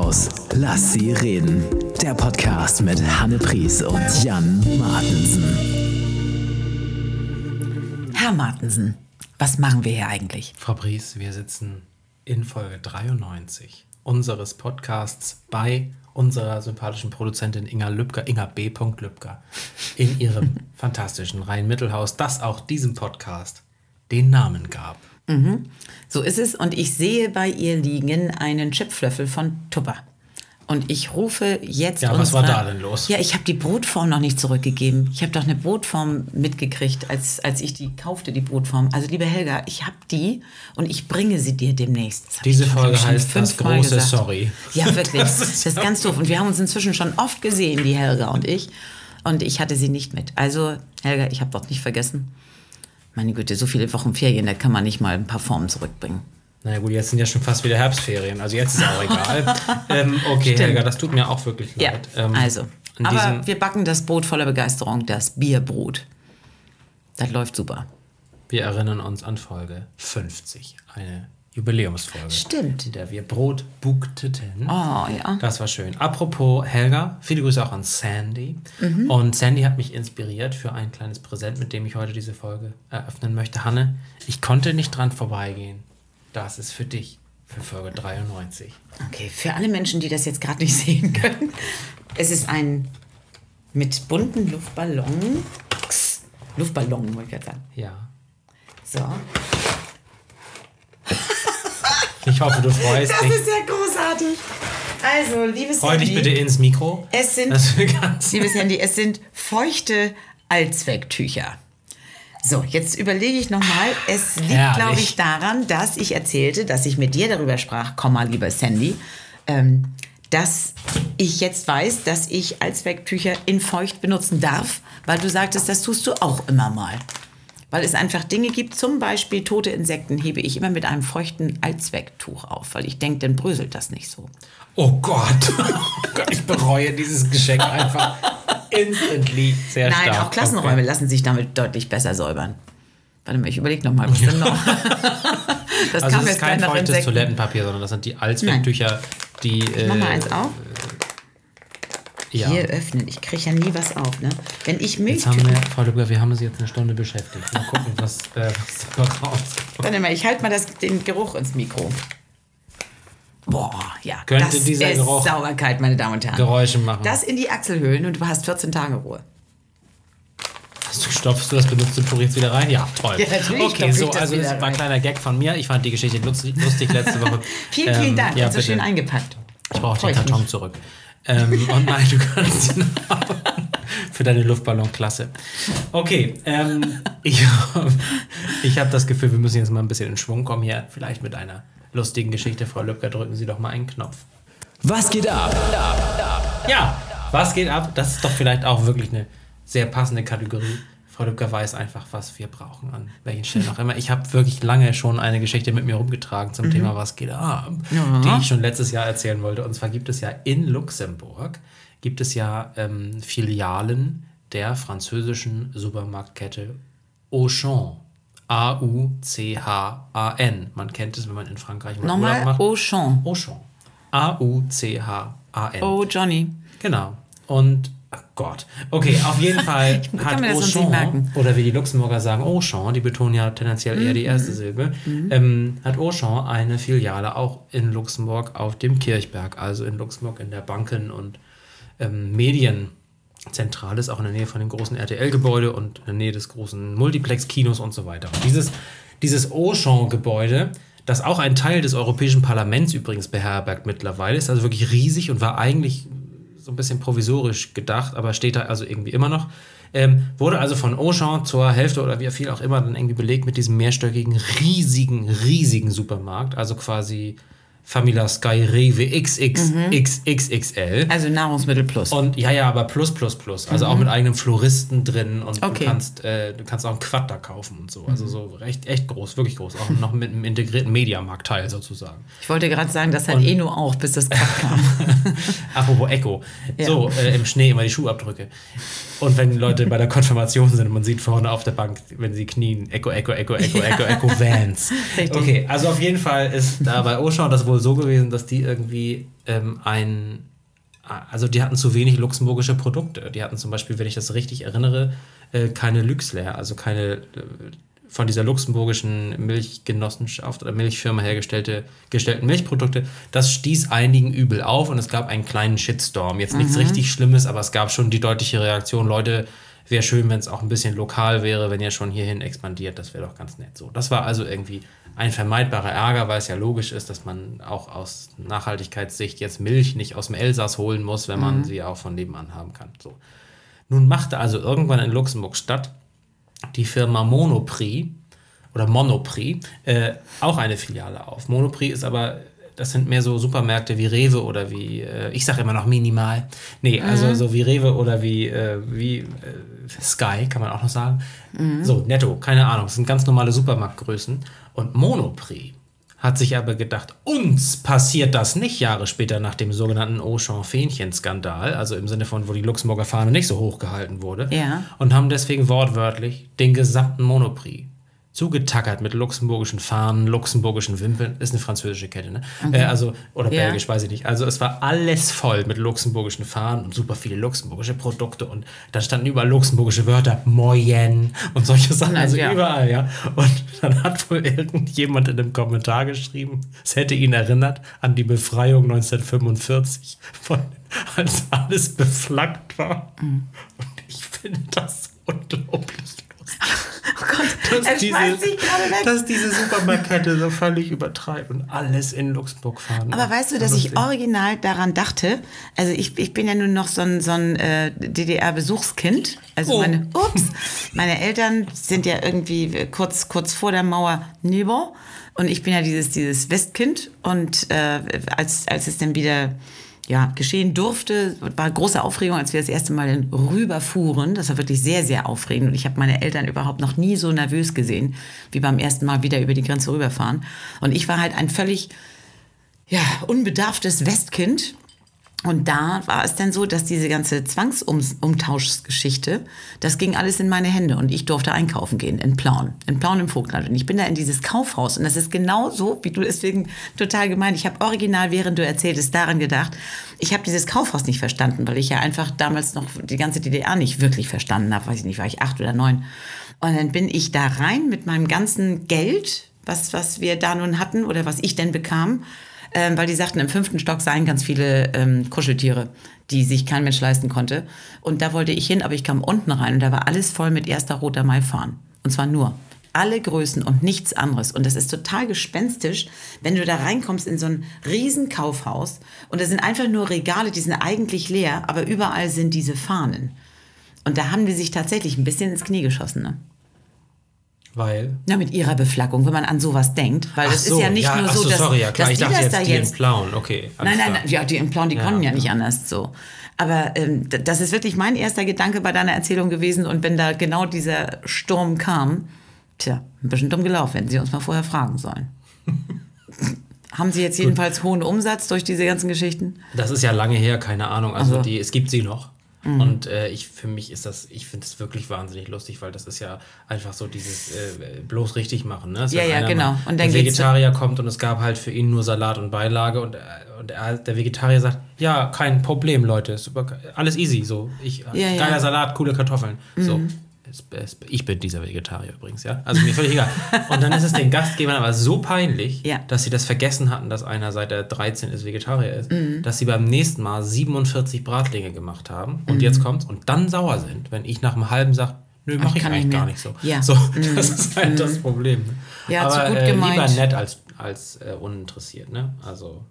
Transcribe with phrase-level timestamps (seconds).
[0.00, 0.28] Mittelhaus.
[0.54, 1.62] Lass sie reden.
[2.00, 5.44] Der Podcast mit Hanne Pries und Jan Martensen.
[8.14, 8.96] Herr Martensen,
[9.38, 10.54] was machen wir hier eigentlich?
[10.56, 11.82] Frau Pries, wir sitzen
[12.24, 18.72] in Folge 93 unseres Podcasts bei unserer sympathischen Produzentin Inga Lübcker, Inga B.
[18.98, 19.42] Lübcker,
[19.96, 23.62] in ihrem fantastischen Rhein-Mittelhaus, das auch diesem Podcast
[24.10, 24.96] den Namen gab.
[25.30, 25.66] Mhm.
[26.08, 26.54] So ist es.
[26.54, 29.96] Und ich sehe bei ihr liegen einen Chipflöffel von Tupper.
[30.70, 32.02] Und ich rufe jetzt.
[32.02, 33.08] Ja, was war da denn los?
[33.08, 35.10] Ja, ich habe die Brotform noch nicht zurückgegeben.
[35.12, 38.88] Ich habe doch eine Brotform mitgekriegt, als, als ich die kaufte, die Brotform.
[38.92, 40.42] Also, liebe Helga, ich habe die
[40.76, 42.42] und ich bringe sie dir demnächst.
[42.44, 44.52] Diese Folge heißt das große Sorry.
[44.74, 45.20] Ja, wirklich.
[45.20, 46.16] das, ist, das ist ganz doof.
[46.18, 48.68] Und wir haben uns inzwischen schon oft gesehen, die Helga und ich.
[49.24, 50.30] Und ich hatte sie nicht mit.
[50.36, 52.28] Also, Helga, ich habe dort nicht vergessen.
[53.14, 56.20] Meine Güte, so viele Wochen Ferien, da kann man nicht mal ein paar Formen zurückbringen.
[56.62, 59.56] Naja gut, jetzt sind ja schon fast wieder Herbstferien, also jetzt ist auch egal.
[59.88, 60.60] ähm, okay, Stimmt.
[60.60, 62.08] Helga, das tut mir auch wirklich leid.
[62.14, 62.66] Ja, ähm, also,
[63.02, 66.06] aber wir backen das Brot voller Begeisterung, das Bierbrot.
[67.16, 67.86] Das läuft super.
[68.48, 72.30] Wir erinnern uns an Folge 50, eine Jubiläumsfolge.
[72.30, 72.86] Stimmt.
[72.86, 74.66] In der wir Brot bukteten.
[74.68, 75.36] Oh, ja.
[75.40, 75.96] Das war schön.
[75.96, 78.56] Apropos Helga, viele Grüße auch an Sandy.
[78.80, 79.10] Mhm.
[79.10, 82.72] Und Sandy hat mich inspiriert für ein kleines Präsent, mit dem ich heute diese Folge
[82.88, 83.64] eröffnen möchte.
[83.64, 83.96] Hanne,
[84.28, 85.80] ich konnte nicht dran vorbeigehen.
[86.32, 88.72] Das ist für dich, für Folge 93.
[89.08, 91.52] Okay, für alle Menschen, die das jetzt gerade nicht sehen können.
[92.14, 92.88] Es ist ein
[93.72, 95.44] mit bunten Luftballon.
[96.56, 97.62] Luftballon, wollte ich gerade sagen.
[97.74, 98.08] Ja.
[98.84, 99.00] So.
[102.30, 103.28] Ich hoffe, du freust das dich.
[103.28, 104.38] Das ist ja großartig.
[105.02, 107.06] Also, liebes Freu dich bitte ins Mikro.
[107.10, 107.52] Es sind,
[108.32, 110.14] liebes Handy, es sind feuchte
[110.48, 111.58] Allzwecktücher.
[112.42, 113.88] So, jetzt überlege ich nochmal.
[114.06, 118.22] Es liegt, glaube ich, daran, dass ich erzählte, dass ich mit dir darüber sprach, Komma,
[118.22, 118.96] lieber Sandy,
[119.46, 119.84] ähm,
[120.30, 120.74] dass
[121.16, 126.06] ich jetzt weiß, dass ich Allzwecktücher in feucht benutzen darf, weil du sagtest, das tust
[126.06, 126.98] du auch immer mal.
[127.70, 131.58] Weil es einfach Dinge gibt, zum Beispiel tote Insekten hebe ich immer mit einem feuchten
[131.60, 134.28] Allzwecktuch auf, weil ich denke, dann bröselt das nicht so.
[134.74, 135.52] Oh Gott.
[135.58, 138.16] oh Gott, ich bereue dieses Geschenk einfach
[138.70, 140.16] instantly sehr Nein, stark.
[140.16, 140.82] Nein, auch Klassenräume okay.
[140.82, 142.54] lassen sich damit deutlich besser säubern.
[143.24, 144.46] Warte mal, ich überlege nochmal, was denn noch?
[145.92, 147.04] das also kam das ist kein feuchtes.
[147.04, 149.00] Toilettenpapier, sondern das sind die Allzwecktücher,
[149.42, 149.58] die...
[149.60, 150.50] Ich mach mal äh, eins auf.
[152.32, 152.48] Ja.
[152.48, 153.08] Hier öffnen.
[153.08, 154.20] Ich kriege ja nie was auf.
[154.20, 154.28] Ne?
[154.64, 155.16] Wenn ich Milch.
[155.16, 157.52] Jetzt haben wir, Frau Lübcker, wir haben sie jetzt eine Stunde beschäftigt.
[157.52, 159.42] Mal gucken, was, äh, was da rauskommt.
[159.78, 161.90] Warte mal, ich halte mal das, den Geruch ins Mikro.
[163.46, 164.22] Boah, ja.
[164.26, 166.36] Könnte das dieser ist Geruch Sauberkeit, meine Damen und Herren.
[166.36, 167.02] Geräusche machen.
[167.02, 169.20] Das in die Achselhöhlen und du hast 14 Tage Ruhe.
[170.86, 172.70] Hast du stopfst du das benutzt und purierst wieder rein?
[172.70, 173.16] Ja, toll.
[173.18, 175.56] Ja, natürlich okay, so, das also das war ein kleiner Gag von mir.
[175.56, 177.40] Ich fand die Geschichte lustig, lustig letzte Woche.
[177.70, 178.36] vielen, vielen ähm, Dank.
[178.36, 179.36] Ja, so schön eingepackt.
[179.72, 180.74] Ich brauche den Karton zurück.
[181.26, 183.40] Ähm, und nein, du kannst ihn haben.
[184.12, 185.28] Für deine Luftballonklasse.
[185.92, 187.42] Okay, ähm, ich,
[188.62, 190.86] ich habe das Gefühl, wir müssen jetzt mal ein bisschen in Schwung kommen hier.
[190.90, 192.66] Vielleicht mit einer lustigen Geschichte.
[192.66, 194.18] Frau Lübcker, drücken Sie doch mal einen Knopf.
[194.82, 195.54] Was geht ab?
[196.68, 196.96] Ja,
[197.32, 197.92] was geht ab?
[197.94, 199.26] Das ist doch vielleicht auch wirklich eine
[199.64, 200.78] sehr passende Kategorie.
[201.10, 203.96] Frau Lübcker weiß einfach, was wir brauchen, an welchen Stellen auch immer.
[203.96, 206.70] Ich habe wirklich lange schon eine Geschichte mit mir rumgetragen zum mhm.
[206.70, 208.20] Thema Was geht ab, ja.
[208.20, 209.64] die ich schon letztes Jahr erzählen wollte.
[209.64, 211.58] Und zwar gibt es ja in Luxemburg,
[212.00, 216.76] gibt es ja ähm, Filialen der französischen Supermarktkette
[217.32, 217.96] Auchan.
[218.48, 219.40] A-U-C-H-A-N.
[220.74, 222.60] Man kennt es, wenn man in Frankreich mal Nochmal Urlaub macht.
[222.60, 223.22] Auchan.
[223.24, 223.56] Auchan.
[224.10, 225.82] A-U-C-H-A-N.
[225.82, 226.50] Oh, Johnny.
[226.80, 227.16] Genau.
[227.46, 228.66] Und, oh Gott.
[228.90, 233.50] Okay, auf jeden Fall hat Auchan, oder wie die Luxemburger sagen, Auchan, die betonen ja
[233.50, 234.54] tendenziell eher die erste mhm.
[234.54, 235.28] Silbe, mhm.
[235.30, 240.50] ähm, hat Auchan eine Filiale auch in Luxemburg auf dem Kirchberg, also in Luxemburg in
[240.50, 241.38] der Banken- und
[241.98, 242.90] ähm, Medien-
[243.52, 246.50] zentral ist, auch in der Nähe von dem großen RTL-Gebäude und in der Nähe des
[246.50, 248.28] großen Multiplex-Kinos und so weiter.
[248.32, 248.70] Und dieses,
[249.22, 250.72] dieses Auchan-Gebäude,
[251.06, 255.40] das auch ein Teil des Europäischen Parlaments übrigens beherbergt mittlerweile, ist also wirklich riesig und
[255.40, 256.06] war eigentlich
[256.60, 259.48] so ein bisschen provisorisch gedacht, aber steht da also irgendwie immer noch.
[259.92, 263.44] Ähm, wurde also von Auchan zur Hälfte oder wie viel auch immer dann irgendwie belegt
[263.44, 266.56] mit diesem mehrstöckigen, riesigen, riesigen Supermarkt.
[266.56, 267.36] Also quasi
[267.82, 271.06] Famila Sky Rewe XXXXL.
[271.08, 272.12] Also Nahrungsmittel Plus.
[272.12, 273.68] Und ja, ja, aber Plus Plus Plus.
[273.68, 273.90] Also mhm.
[273.90, 275.80] auch mit eigenem Floristen drin und okay.
[275.80, 278.06] du kannst, äh, du kannst auch einen Quad da kaufen und so.
[278.06, 278.28] Also mhm.
[278.28, 279.74] so recht, echt groß, wirklich groß.
[279.76, 282.24] Auch noch mit einem integrierten Mediamarktteil sozusagen.
[282.40, 284.80] Ich wollte gerade sagen, das hat und, eh nur auch, bis das Quad kam.
[285.74, 286.42] Apropos Echo.
[286.78, 286.86] Ja.
[286.86, 288.48] So, äh, im Schnee immer die Schuhabdrücke.
[289.20, 292.32] Und wenn Leute bei der Konfirmation sind und man sieht vorne auf der Bank, wenn
[292.34, 294.92] sie knien, Echo, Echo, Echo, Echo, Echo, Echo, Vans.
[295.30, 298.62] Okay, also auf jeden Fall ist da bei Auchan, das wohl so gewesen, dass die
[298.62, 300.44] irgendwie ähm, ein,
[301.02, 303.30] also die hatten zu wenig luxemburgische Produkte.
[303.30, 305.12] Die hatten zum Beispiel, wenn ich das richtig erinnere,
[305.52, 307.20] äh, keine Luxleer, also keine äh,
[308.08, 313.04] von dieser luxemburgischen Milchgenossenschaft oder Milchfirma hergestellte gestellten Milchprodukte.
[313.30, 316.40] Das stieß einigen übel auf und es gab einen kleinen Shitstorm.
[316.40, 316.80] Jetzt nichts mhm.
[316.80, 319.46] richtig Schlimmes, aber es gab schon die deutliche Reaktion, Leute,
[319.86, 323.14] wäre schön, wenn es auch ein bisschen lokal wäre, wenn ihr schon hierhin expandiert, das
[323.14, 323.90] wäre doch ganz nett so.
[323.92, 324.82] Das war also irgendwie
[325.16, 329.96] ein vermeidbarer Ärger, weil es ja logisch ist, dass man auch aus Nachhaltigkeitssicht jetzt Milch
[329.96, 331.64] nicht aus dem Elsass holen muss, wenn man mhm.
[331.64, 332.90] sie auch von nebenan haben kann.
[333.02, 333.16] So.
[333.88, 335.92] Nun machte also irgendwann in Luxemburg statt
[336.76, 338.08] die Firma Monoprix
[338.74, 341.48] oder Monoprix äh, auch eine Filiale auf.
[341.48, 342.40] Monoprix ist aber,
[342.76, 346.46] das sind mehr so Supermärkte wie Rewe oder wie, äh, ich sage immer noch minimal.
[346.82, 347.34] Nee, also mhm.
[347.34, 349.26] so wie Rewe oder wie, äh, wie äh,
[350.00, 351.20] Sky, kann man auch noch sagen.
[351.52, 351.84] Mhm.
[351.84, 354.44] So, netto, keine Ahnung, das sind ganz normale Supermarktgrößen.
[354.74, 355.74] Und Monoprix
[356.18, 361.96] hat sich aber gedacht, uns passiert das nicht Jahre später nach dem sogenannten Auchan-Fähnchen-Skandal, also
[361.96, 364.84] im Sinne von, wo die Luxemburger Fahne nicht so hoch gehalten wurde, ja.
[364.98, 367.84] und haben deswegen wortwörtlich den gesamten Monoprix
[368.32, 371.36] zugetackert mit luxemburgischen Fahnen, luxemburgischen Wimpeln.
[371.40, 372.42] Ist eine französische Kette, ne?
[372.64, 372.74] Mhm.
[372.74, 373.64] Äh, also, oder ja.
[373.64, 374.26] belgisch, weiß ich nicht.
[374.26, 378.46] Also es war alles voll mit luxemburgischen Fahnen und super viele luxemburgische Produkte.
[378.46, 382.16] Und da standen überall luxemburgische Wörter, Moyen und solche Sachen.
[382.16, 382.52] Also ja.
[382.52, 383.08] überall, ja.
[383.34, 388.24] Und dann hat wohl irgendjemand in einem Kommentar geschrieben, es hätte ihn erinnert an die
[388.24, 390.60] Befreiung 1945, von,
[391.16, 393.12] als alles beflaggt war.
[393.20, 393.48] Mhm.
[393.76, 396.16] Und ich finde das unglaublich
[397.16, 398.16] Oh Gott, dass, diese,
[399.04, 403.12] dass diese Supermarktkette so völlig übertreibt und alles in Luxemburg fahren.
[403.12, 405.40] Aber weißt du, dass ich original daran dachte,
[405.76, 409.38] also ich, ich bin ja nun noch so ein, so ein äh, DDR-Besuchskind.
[409.56, 409.78] Also oh.
[409.78, 410.44] meine, ups,
[410.92, 414.94] meine Eltern sind ja irgendwie kurz, kurz vor der Mauer Nibor
[415.34, 418.00] und ich bin ja dieses, dieses Westkind und äh,
[418.36, 419.54] als, als es dann wieder
[420.10, 421.36] ja, geschehen durfte.
[421.54, 424.34] War große Aufregung, als wir das erste Mal rüberfuhren.
[424.34, 425.68] Das war wirklich sehr, sehr aufregend.
[425.68, 428.14] Und ich habe meine Eltern überhaupt noch nie so nervös gesehen,
[428.50, 430.42] wie beim ersten Mal wieder über die Grenze rüberfahren.
[430.80, 431.90] Und ich war halt ein völlig
[432.88, 434.74] ja, unbedarftes Westkind
[435.42, 439.40] und da war es dann so, dass diese ganze Zwangsumtauschgeschichte,
[439.80, 443.20] das ging alles in meine Hände und ich durfte einkaufen gehen in Plauen, in Plauen
[443.20, 443.66] im Vogtland.
[443.66, 446.68] Und ich bin da in dieses Kaufhaus und das ist genau so, wie du deswegen
[446.98, 447.56] total gemeint.
[447.56, 449.78] Ich habe original, während du erzähltest, daran gedacht,
[450.18, 453.76] ich habe dieses Kaufhaus nicht verstanden, weil ich ja einfach damals noch die ganze DDR
[453.76, 454.88] nicht wirklich verstanden habe.
[454.88, 456.04] Weiß ich nicht, war ich acht oder neun.
[456.60, 460.78] Und dann bin ich da rein mit meinem ganzen Geld, was, was wir da nun
[460.78, 462.24] hatten oder was ich denn bekam
[462.72, 465.88] ähm, weil die sagten, im fünften Stock seien ganz viele ähm, Kuscheltiere,
[466.30, 467.66] die sich kein Mensch leisten konnte.
[468.00, 470.50] Und da wollte ich hin, aber ich kam unten rein und da war alles voll
[470.50, 471.78] mit erster roter Mai fahren.
[472.04, 472.54] Und zwar nur.
[472.92, 474.50] Alle Größen und nichts anderes.
[474.50, 476.08] Und das ist total gespenstisch,
[476.40, 480.50] wenn du da reinkommst in so ein riesen Kaufhaus und da sind einfach nur Regale,
[480.50, 483.30] die sind eigentlich leer, aber überall sind diese Fahnen.
[484.04, 486.22] Und da haben die sich tatsächlich ein bisschen ins Knie geschossen.
[486.22, 486.36] Ne?
[487.74, 488.16] Weil?
[488.26, 490.28] Na, mit ihrer Beflaggung, wenn man an sowas denkt.
[490.36, 492.08] Weil ach das so, ist ja nicht ja, nur so, dass, sorry, ja, klar.
[492.08, 492.94] dass ich dachte jetzt, da die jetzt.
[492.94, 493.32] Plauen.
[493.34, 496.12] Okay, nein, nein, nein, ja, die Plauen, die ja, konnten ja nicht anders so.
[496.56, 499.86] Aber ähm, das ist wirklich mein erster Gedanke bei deiner Erzählung gewesen.
[499.86, 502.28] Und wenn da genau dieser Sturm kam,
[502.76, 505.28] tja, ein bisschen dumm gelaufen, hätten Sie uns mal vorher fragen sollen.
[506.92, 509.60] Haben Sie jetzt jedenfalls hohen Umsatz durch diese ganzen Geschichten?
[509.74, 511.14] Das ist ja lange her, keine Ahnung.
[511.14, 511.48] Also, also.
[511.48, 512.29] Die, es gibt sie noch.
[512.62, 512.80] Mhm.
[512.80, 516.06] Und äh, ich für mich ist das, ich finde es wirklich wahnsinnig lustig, weil das
[516.06, 516.38] ist ja
[516.68, 518.92] einfach so dieses äh, bloß richtig machen.
[518.92, 519.06] Ne?
[519.10, 519.70] Ja, ja, genau.
[519.86, 523.00] und dann der Vegetarier kommt und es gab halt für ihn nur Salat und Beilage
[523.00, 523.18] und, äh,
[523.58, 528.36] und er, der Vegetarier sagt, ja, kein Problem, Leute, super, alles easy, so, ich, ja,
[528.36, 528.60] geiler ja.
[528.60, 529.82] Salat, coole Kartoffeln, mhm.
[529.82, 530.00] so.
[531.08, 532.62] Ich bin dieser Vegetarier übrigens, ja.
[532.64, 533.28] Also mir völlig egal.
[533.68, 536.00] Und dann ist es den Gastgebern aber so peinlich, ja.
[536.08, 539.42] dass sie das vergessen hatten, dass einer seit der 13 ist Vegetarier ist, mhm.
[539.42, 542.60] dass sie beim nächsten Mal 47 Bratlinge gemacht haben und mhm.
[542.60, 545.14] jetzt kommt's und dann sauer sind, wenn ich nach einem halben sage,
[545.46, 546.54] nö, mache ich, ich eigentlich gar nicht so.
[546.62, 546.82] Ja.
[546.82, 547.36] so mhm.
[547.36, 548.22] Das ist halt das mhm.
[548.22, 548.60] Problem.
[548.60, 548.74] Ne?
[549.08, 552.34] Ja, aber zu gut äh, lieber nett als, als äh, uninteressiert, ne?
[552.44, 552.84] Also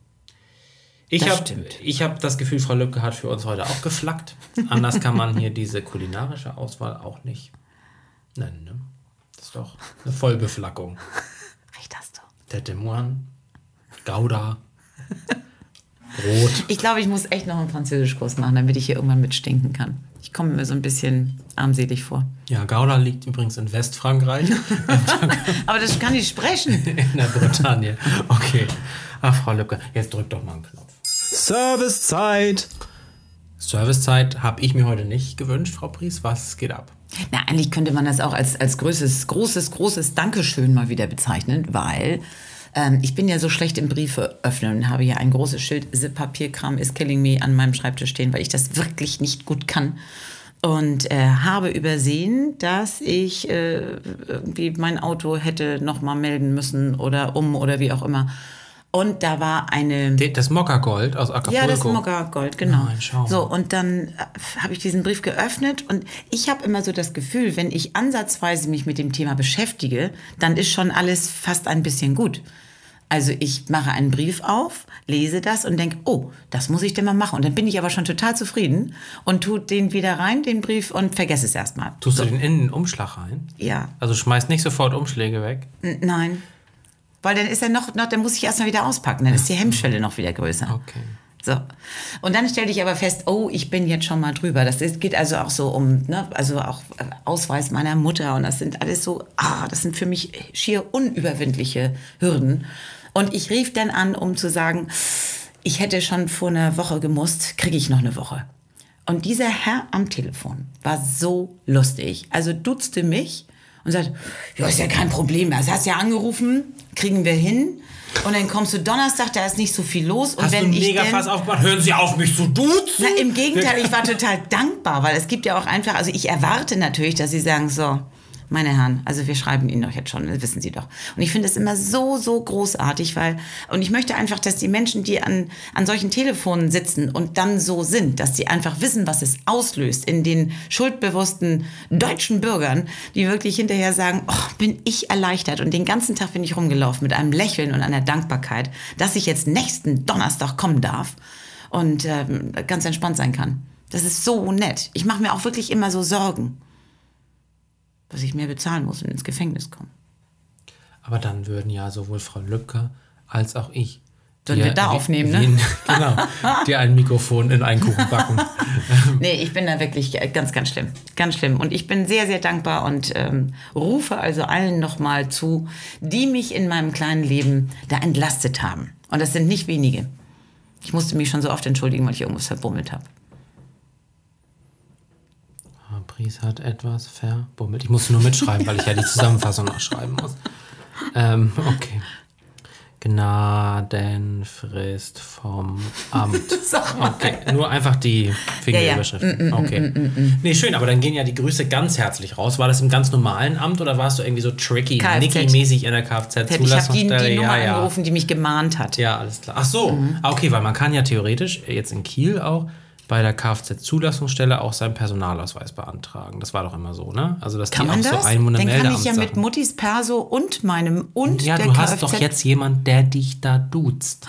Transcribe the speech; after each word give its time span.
ich 1.09 1.27
habe 1.29 2.13
hab 2.13 2.19
das 2.19 2.37
Gefühl, 2.37 2.59
Frau 2.59 2.75
Lübcke 2.75 3.01
hat 3.01 3.15
für 3.15 3.29
uns 3.29 3.45
heute 3.45 3.65
auch 3.65 3.81
geflaggt. 3.81 4.35
Anders 4.69 4.99
kann 4.99 5.17
man 5.17 5.37
hier 5.37 5.49
diese 5.49 5.81
kulinarische 5.81 6.55
Auswahl 6.55 6.97
auch 6.97 7.23
nicht 7.23 7.51
nennen. 8.35 8.63
Ne? 8.63 8.79
Das 9.35 9.45
ist 9.45 9.55
doch 9.55 9.77
eine 10.05 10.13
Vollbeflackung. 10.13 10.97
Recht 11.77 11.97
hast 11.97 12.17
du. 12.17 12.21
Tete 12.49 12.75
Moine, 12.75 13.21
Gouda, 14.05 14.57
Brot. 16.17 16.65
Ich 16.67 16.77
glaube, 16.77 16.99
ich 16.99 17.07
muss 17.07 17.25
echt 17.31 17.47
noch 17.47 17.57
einen 17.57 17.69
Französischkurs 17.69 18.37
machen, 18.37 18.55
damit 18.55 18.77
ich 18.77 18.85
hier 18.85 18.95
irgendwann 18.95 19.21
mitstinken 19.21 19.73
kann. 19.73 20.03
Ich 20.21 20.33
komme 20.33 20.49
mir 20.53 20.65
so 20.65 20.73
ein 20.73 20.81
bisschen 20.81 21.39
armselig 21.55 22.03
vor. 22.03 22.25
Ja, 22.49 22.65
Gouda 22.65 22.97
liegt 22.97 23.25
übrigens 23.25 23.57
in 23.57 23.71
Westfrankreich. 23.71 24.49
Aber 25.65 25.79
das 25.79 25.97
kann 25.97 26.13
ich 26.13 26.27
sprechen. 26.27 26.73
In 26.85 27.17
der 27.17 27.25
Bretagne. 27.25 27.97
Okay. 28.27 28.67
Ach, 29.21 29.35
Frau 29.35 29.53
Lübcke, 29.53 29.79
jetzt 29.93 30.13
drückt 30.13 30.33
doch 30.33 30.43
mal 30.43 30.53
einen 30.53 30.63
Knopf. 30.63 30.93
Servicezeit. 31.31 32.67
Servicezeit 33.57 34.41
habe 34.41 34.61
ich 34.61 34.73
mir 34.73 34.85
heute 34.85 35.05
nicht 35.05 35.37
gewünscht, 35.37 35.75
Frau 35.75 35.87
Pries. 35.89 36.23
Was 36.23 36.57
geht 36.57 36.71
ab? 36.71 36.91
Na, 37.31 37.39
eigentlich 37.47 37.71
könnte 37.71 37.91
man 37.91 38.05
das 38.05 38.19
auch 38.19 38.33
als, 38.33 38.59
als 38.59 38.77
größtes, 38.77 39.27
großes, 39.27 39.71
großes 39.71 40.15
Dankeschön 40.15 40.73
mal 40.73 40.89
wieder 40.89 41.07
bezeichnen, 41.07 41.67
weil 41.71 42.21
Ähm, 42.75 42.99
ich 43.01 43.15
bin 43.15 43.27
ja 43.27 43.39
so 43.39 43.49
schlecht 43.49 43.79
im 43.79 43.89
Briefe 43.89 44.37
öffnen 44.43 44.77
und 44.77 44.89
habe 44.89 45.01
hier 45.01 45.17
ein 45.17 45.31
großes 45.31 45.59
Schild, 45.59 45.87
The 45.91 46.09
Papierkram 46.09 46.77
is 46.77 46.93
killing 46.93 47.19
me 47.19 47.39
an 47.41 47.55
meinem 47.55 47.73
Schreibtisch 47.73 48.11
stehen, 48.11 48.31
weil 48.31 48.41
ich 48.41 48.49
das 48.49 48.75
wirklich 48.75 49.19
nicht 49.19 49.45
gut 49.45 49.67
kann. 49.67 49.97
Und 50.61 51.09
äh, 51.09 51.29
habe 51.29 51.69
übersehen, 51.69 52.59
dass 52.59 53.01
ich 53.01 53.49
äh, 53.49 53.97
irgendwie 54.27 54.71
mein 54.77 54.99
Auto 54.99 55.35
hätte 55.35 55.83
nochmal 55.83 56.15
melden 56.15 56.53
müssen 56.53 56.93
oder 56.93 57.35
um 57.35 57.55
oder 57.55 57.79
wie 57.79 57.91
auch 57.91 58.03
immer. 58.03 58.27
Und 58.91 59.21
da 59.21 59.39
war 59.39 59.71
eine. 59.71 60.15
Das 60.15 60.49
Mokka-Gold 60.49 61.15
aus 61.15 61.29
Acapulco. 61.29 61.55
Ja, 61.55 61.67
das 61.67 61.83
Mokka-Gold, 61.83 62.57
genau. 62.57 62.85
Nein. 62.85 63.27
So, 63.27 63.47
und 63.47 63.71
dann 63.71 64.07
äh, 64.07 64.11
habe 64.57 64.73
ich 64.73 64.79
diesen 64.79 65.03
Brief 65.03 65.21
geöffnet 65.21 65.85
und 65.87 66.05
ich 66.31 66.49
habe 66.49 66.63
immer 66.65 66.81
so 66.81 66.91
das 66.91 67.13
Gefühl, 67.13 67.55
wenn 67.55 67.71
ich 67.71 67.95
ansatzweise 67.95 68.67
mich 68.67 68.87
mit 68.87 68.97
dem 68.97 69.11
Thema 69.11 69.35
beschäftige, 69.35 70.11
dann 70.39 70.57
ist 70.57 70.71
schon 70.71 70.89
alles 70.89 71.29
fast 71.29 71.67
ein 71.67 71.83
bisschen 71.83 72.15
gut. 72.15 72.41
Also 73.09 73.31
ich 73.39 73.69
mache 73.69 73.91
einen 73.91 74.11
Brief 74.11 74.41
auf, 74.43 74.85
lese 75.07 75.41
das 75.41 75.65
und 75.65 75.77
denke, 75.77 75.97
oh, 76.05 76.31
das 76.51 76.69
muss 76.69 76.83
ich 76.83 76.93
denn 76.93 77.05
mal 77.05 77.15
machen. 77.15 77.37
Und 77.37 77.45
dann 77.45 77.55
bin 77.55 77.65
ich 77.65 77.79
aber 77.79 77.89
schon 77.89 78.05
total 78.05 78.35
zufrieden 78.35 78.93
und 79.23 79.43
tue 79.43 79.59
den 79.59 79.93
wieder 79.93 80.19
rein, 80.19 80.43
den 80.43 80.61
Brief, 80.61 80.91
und 80.91 81.15
vergesse 81.15 81.45
es 81.45 81.55
erstmal. 81.55 81.93
Tust 82.01 82.17
so. 82.17 82.23
du 82.23 82.29
den 82.29 82.39
in 82.39 82.59
den 82.59 82.69
Umschlag 82.69 83.17
rein? 83.17 83.47
Ja. 83.57 83.89
Also 83.99 84.13
schmeißt 84.13 84.49
nicht 84.49 84.61
sofort 84.61 84.93
Umschläge 84.93 85.41
weg? 85.41 85.67
N 85.81 85.97
nein. 86.01 86.43
Weil 87.21 87.35
dann 87.35 87.47
ist 87.47 87.61
er 87.61 87.69
noch, 87.69 87.93
noch 87.95 88.07
dann 88.07 88.21
muss 88.21 88.35
ich 88.35 88.43
erstmal 88.43 88.67
wieder 88.67 88.85
auspacken, 88.85 89.25
dann 89.25 89.33
ist 89.33 89.49
die 89.49 89.53
Hemmschwelle 89.53 89.99
noch 89.99 90.17
wieder 90.17 90.31
größer. 90.31 90.73
Okay. 90.73 91.01
So. 91.43 91.57
Und 92.21 92.35
dann 92.35 92.49
stellte 92.49 92.71
ich 92.71 92.81
aber 92.81 92.95
fest, 92.95 93.23
oh, 93.25 93.49
ich 93.51 93.69
bin 93.69 93.87
jetzt 93.87 94.05
schon 94.05 94.19
mal 94.19 94.33
drüber. 94.33 94.65
Das 94.65 94.81
ist, 94.81 94.99
geht 94.99 95.15
also 95.15 95.37
auch 95.37 95.49
so 95.49 95.69
um, 95.69 96.03
ne, 96.07 96.27
also 96.33 96.59
auch 96.59 96.81
äh, 96.97 97.05
Ausweis 97.25 97.71
meiner 97.71 97.95
Mutter 97.95 98.35
und 98.35 98.43
das 98.43 98.59
sind 98.59 98.81
alles 98.81 99.03
so, 99.03 99.25
ah, 99.37 99.67
das 99.69 99.81
sind 99.81 99.95
für 99.95 100.05
mich 100.05 100.51
schier 100.53 100.93
unüberwindliche 100.93 101.95
Hürden. 102.19 102.65
Und 103.13 103.33
ich 103.33 103.49
rief 103.49 103.73
dann 103.73 103.89
an, 103.89 104.15
um 104.15 104.35
zu 104.35 104.49
sagen, 104.49 104.87
ich 105.63 105.79
hätte 105.79 106.01
schon 106.01 106.27
vor 106.27 106.49
einer 106.49 106.77
Woche 106.77 106.99
gemusst, 106.99 107.57
kriege 107.57 107.77
ich 107.77 107.89
noch 107.89 107.99
eine 107.99 108.15
Woche. 108.15 108.45
Und 109.05 109.25
dieser 109.25 109.49
Herr 109.49 109.87
am 109.91 110.09
Telefon 110.09 110.67
war 110.83 111.03
so 111.03 111.57
lustig. 111.65 112.27
Also 112.29 112.53
duzte 112.53 113.03
mich 113.03 113.47
und 113.83 113.91
sagt, 113.91 114.11
ja, 114.57 114.67
ist 114.67 114.77
ja 114.77 114.87
kein 114.87 115.09
Problem. 115.09 115.51
Also 115.51 115.71
hast 115.71 115.85
ja 115.85 115.95
angerufen, 115.95 116.75
kriegen 116.95 117.25
wir 117.25 117.33
hin. 117.33 117.81
Und 118.25 118.35
dann 118.35 118.47
kommst 118.47 118.73
du 118.73 118.79
Donnerstag, 118.79 119.33
da 119.33 119.45
ist 119.45 119.57
nicht 119.57 119.73
so 119.73 119.83
viel 119.83 120.07
los. 120.07 120.33
Und 120.33 120.45
Hast 120.45 120.51
wenn 120.51 120.71
du 120.71 120.77
ich 120.77 120.87
mega 120.87 121.03
aufgemacht, 121.03 121.61
hören 121.61 121.81
Sie 121.81 121.93
auf, 121.93 122.17
mich 122.17 122.35
zu 122.35 122.47
duzen? 122.47 122.83
Na, 122.99 123.21
im 123.21 123.33
Gegenteil, 123.33 123.83
ich 123.83 123.91
war 123.91 124.03
total 124.03 124.41
dankbar, 124.49 125.03
weil 125.03 125.15
es 125.15 125.27
gibt 125.27 125.45
ja 125.45 125.57
auch 125.57 125.65
einfach, 125.65 125.95
also 125.95 126.11
ich 126.11 126.27
erwarte 126.27 126.75
natürlich, 126.75 127.15
dass 127.15 127.31
Sie 127.31 127.39
sagen, 127.39 127.69
so, 127.69 127.99
meine 128.49 128.75
Herren, 128.75 129.01
also 129.05 129.27
wir 129.27 129.35
schreiben 129.35 129.69
Ihnen 129.69 129.83
doch 129.83 129.91
jetzt 129.91 130.09
schon, 130.09 130.27
das 130.27 130.41
wissen 130.41 130.61
Sie 130.61 130.71
doch. 130.71 130.87
Und 131.15 131.21
ich 131.21 131.31
finde 131.31 131.47
es 131.47 131.55
immer 131.55 131.75
so, 131.75 132.17
so 132.17 132.41
großartig, 132.41 133.15
weil, 133.15 133.37
und 133.69 133.81
ich 133.81 133.91
möchte 133.91 134.15
einfach, 134.15 134.39
dass 134.39 134.55
die 134.55 134.67
Menschen, 134.67 135.03
die 135.03 135.21
an, 135.21 135.49
an 135.73 135.85
solchen 135.85 136.09
Telefonen 136.09 136.71
sitzen 136.71 137.09
und 137.09 137.37
dann 137.37 137.59
so 137.59 137.83
sind, 137.83 138.19
dass 138.19 138.35
sie 138.35 138.47
einfach 138.47 138.81
wissen, 138.81 139.05
was 139.05 139.21
es 139.21 139.37
auslöst 139.45 140.05
in 140.05 140.23
den 140.23 140.51
schuldbewussten 140.69 141.65
deutschen 141.89 142.41
Bürgern, 142.41 142.87
die 143.15 143.27
wirklich 143.27 143.55
hinterher 143.55 143.93
sagen, 143.93 144.23
oh, 144.27 144.55
bin 144.57 144.79
ich 144.83 145.09
erleichtert. 145.09 145.61
Und 145.61 145.73
den 145.73 145.85
ganzen 145.85 146.15
Tag 146.15 146.33
bin 146.33 146.43
ich 146.43 146.57
rumgelaufen 146.57 147.03
mit 147.03 147.13
einem 147.13 147.31
Lächeln 147.31 147.71
und 147.71 147.81
einer 147.81 148.01
Dankbarkeit, 148.01 148.71
dass 148.97 149.15
ich 149.15 149.25
jetzt 149.25 149.47
nächsten 149.47 150.05
Donnerstag 150.05 150.57
kommen 150.57 150.81
darf 150.81 151.15
und 151.69 152.05
ähm, 152.05 152.51
ganz 152.65 152.85
entspannt 152.85 153.17
sein 153.17 153.31
kann. 153.31 153.61
Das 153.91 154.03
ist 154.03 154.23
so 154.23 154.51
nett. 154.51 154.89
Ich 154.93 155.05
mache 155.05 155.21
mir 155.21 155.33
auch 155.33 155.43
wirklich 155.43 155.71
immer 155.71 155.91
so 155.91 156.03
Sorgen 156.03 156.57
dass 158.09 158.23
ich 158.23 158.33
mehr 158.33 158.47
bezahlen 158.47 158.85
muss 158.85 159.01
und 159.01 159.09
ins 159.09 159.23
Gefängnis 159.23 159.71
komme. 159.71 159.89
Aber 161.01 161.19
dann 161.19 161.47
würden 161.47 161.69
ja 161.69 161.89
sowohl 161.91 162.19
Frau 162.19 162.41
Lübcke 162.41 162.89
als 163.27 163.55
auch 163.55 163.69
ich. 163.71 164.01
Würden 164.45 164.63
wir 164.63 164.73
da 164.73 164.87
aufnehmen, 164.87 165.31
ne? 165.31 165.59
genau. 165.87 166.15
Dir 166.65 166.79
ein 166.79 166.95
Mikrofon 166.95 167.51
in 167.51 167.61
einen 167.61 167.81
Kuchen 167.81 168.09
backen. 168.09 168.37
nee, 169.19 169.33
ich 169.33 169.53
bin 169.53 169.67
da 169.67 169.79
wirklich 169.79 170.17
ganz, 170.33 170.51
ganz 170.51 170.69
schlimm. 170.69 170.87
Ganz 171.15 171.35
schlimm. 171.35 171.59
Und 171.59 171.71
ich 171.71 171.85
bin 171.85 172.07
sehr, 172.07 172.25
sehr 172.25 172.39
dankbar 172.39 172.83
und 172.85 173.11
ähm, 173.15 173.53
rufe 173.75 174.17
also 174.17 174.43
allen 174.43 174.79
nochmal 174.79 175.29
zu, 175.29 175.67
die 176.01 176.25
mich 176.25 176.55
in 176.55 176.67
meinem 176.67 176.91
kleinen 176.91 177.23
Leben 177.23 177.69
da 177.89 177.97
entlastet 177.97 178.63
haben. 178.63 178.91
Und 179.11 179.21
das 179.21 179.33
sind 179.33 179.47
nicht 179.47 179.67
wenige. 179.67 180.07
Ich 180.83 180.93
musste 180.93 181.15
mich 181.15 181.29
schon 181.29 181.41
so 181.43 181.51
oft 181.51 181.65
entschuldigen, 181.67 182.05
weil 182.05 182.13
ich 182.13 182.21
irgendwas 182.21 182.47
verbummelt 182.47 182.91
habe. 182.91 183.03
Pries 186.19 186.41
hat 186.41 186.59
etwas 186.59 187.07
verbummelt. 187.07 187.85
Ich 187.85 187.89
musste 187.89 188.11
nur 188.11 188.21
mitschreiben, 188.21 188.67
weil 188.67 188.75
ich 188.75 188.85
ja 188.85 188.93
die 188.93 189.05
Zusammenfassung 189.05 189.63
noch 189.63 189.79
schreiben 189.79 190.17
muss. 190.21 190.35
Ähm, 191.15 191.53
okay. 191.55 192.01
Gnadenfrist 192.99 195.19
vom 195.19 195.81
Amt. 196.11 196.41
Okay, 196.99 197.35
nur 197.53 197.69
einfach 197.69 197.95
die 197.95 198.33
Fingerüberschrift. 198.61 199.23
Ja, 199.23 199.29
ja. 199.29 199.35
Mm, 199.37 199.47
mm, 199.47 199.53
okay. 199.53 199.79
Mm, 199.79 200.39
nee, 200.43 200.53
schön, 200.53 200.75
aber 200.75 200.85
dann 200.85 200.99
gehen 200.99 201.13
ja 201.13 201.23
die 201.23 201.33
Grüße 201.33 201.69
ganz 201.69 201.97
herzlich 201.97 202.37
raus. 202.37 202.59
War 202.59 202.67
das 202.67 202.81
im 202.81 202.89
ganz 202.89 203.13
normalen 203.13 203.57
Amt 203.57 203.79
oder 203.79 203.97
warst 203.97 204.19
du 204.19 204.23
irgendwie 204.23 204.41
so 204.41 204.51
tricky, 204.51 205.01
Nicky-mäßig 205.19 205.85
in 205.85 205.91
der 205.91 206.03
Kfz-Zulassungsstelle? 206.03 207.05
Ich 207.05 207.11
habe 207.13 207.23
die, 207.23 207.29
die 207.29 207.37
Nummer 207.37 207.57
ja, 207.57 207.75
angerufen, 207.75 208.03
die 208.03 208.11
mich 208.11 208.27
gemahnt 208.27 208.77
hat. 208.77 208.97
Ja, 208.97 209.17
alles 209.17 209.39
klar. 209.39 209.55
Ach 209.57 209.65
so, 209.65 209.93
mhm. 209.93 210.17
Ah, 210.21 210.31
okay, 210.31 210.51
weil 210.51 210.61
man 210.61 210.73
kann 210.73 210.93
ja 210.93 211.01
theoretisch, 211.01 211.61
jetzt 211.65 211.93
in 211.93 212.03
Kiel 212.03 212.41
auch, 212.41 212.67
bei 213.09 213.23
der 213.23 213.33
Kfz-Zulassungsstelle 213.33 214.61
auch 214.61 214.71
seinen 214.71 214.93
Personalausweis 214.93 215.73
beantragen. 215.73 216.39
Das 216.39 216.53
war 216.53 216.63
doch 216.63 216.75
immer 216.75 216.93
so, 216.93 217.11
ne? 217.11 217.37
Also 217.41 217.57
dass 217.57 217.71
kann 217.71 217.87
die 217.87 217.91
auch 217.91 218.11
das? 218.11 218.21
so 218.21 218.27
Einwohnermeldeamt 218.27 218.85
Dann 218.85 218.91
kann 218.93 219.01
ich 219.01 219.03
ja 219.03 219.13
mit 219.13 219.35
Muttis 219.35 219.75
Perso 219.75 220.19
und 220.19 220.63
meinem 220.63 221.09
und 221.13 221.41
ja, 221.41 221.57
der 221.57 221.65
du 221.65 221.75
hast 221.75 222.01
doch 222.03 222.13
jetzt 222.13 222.43
jemand, 222.43 222.85
der 222.87 223.03
dich 223.03 223.41
da 223.41 223.57
duzt. 223.57 224.27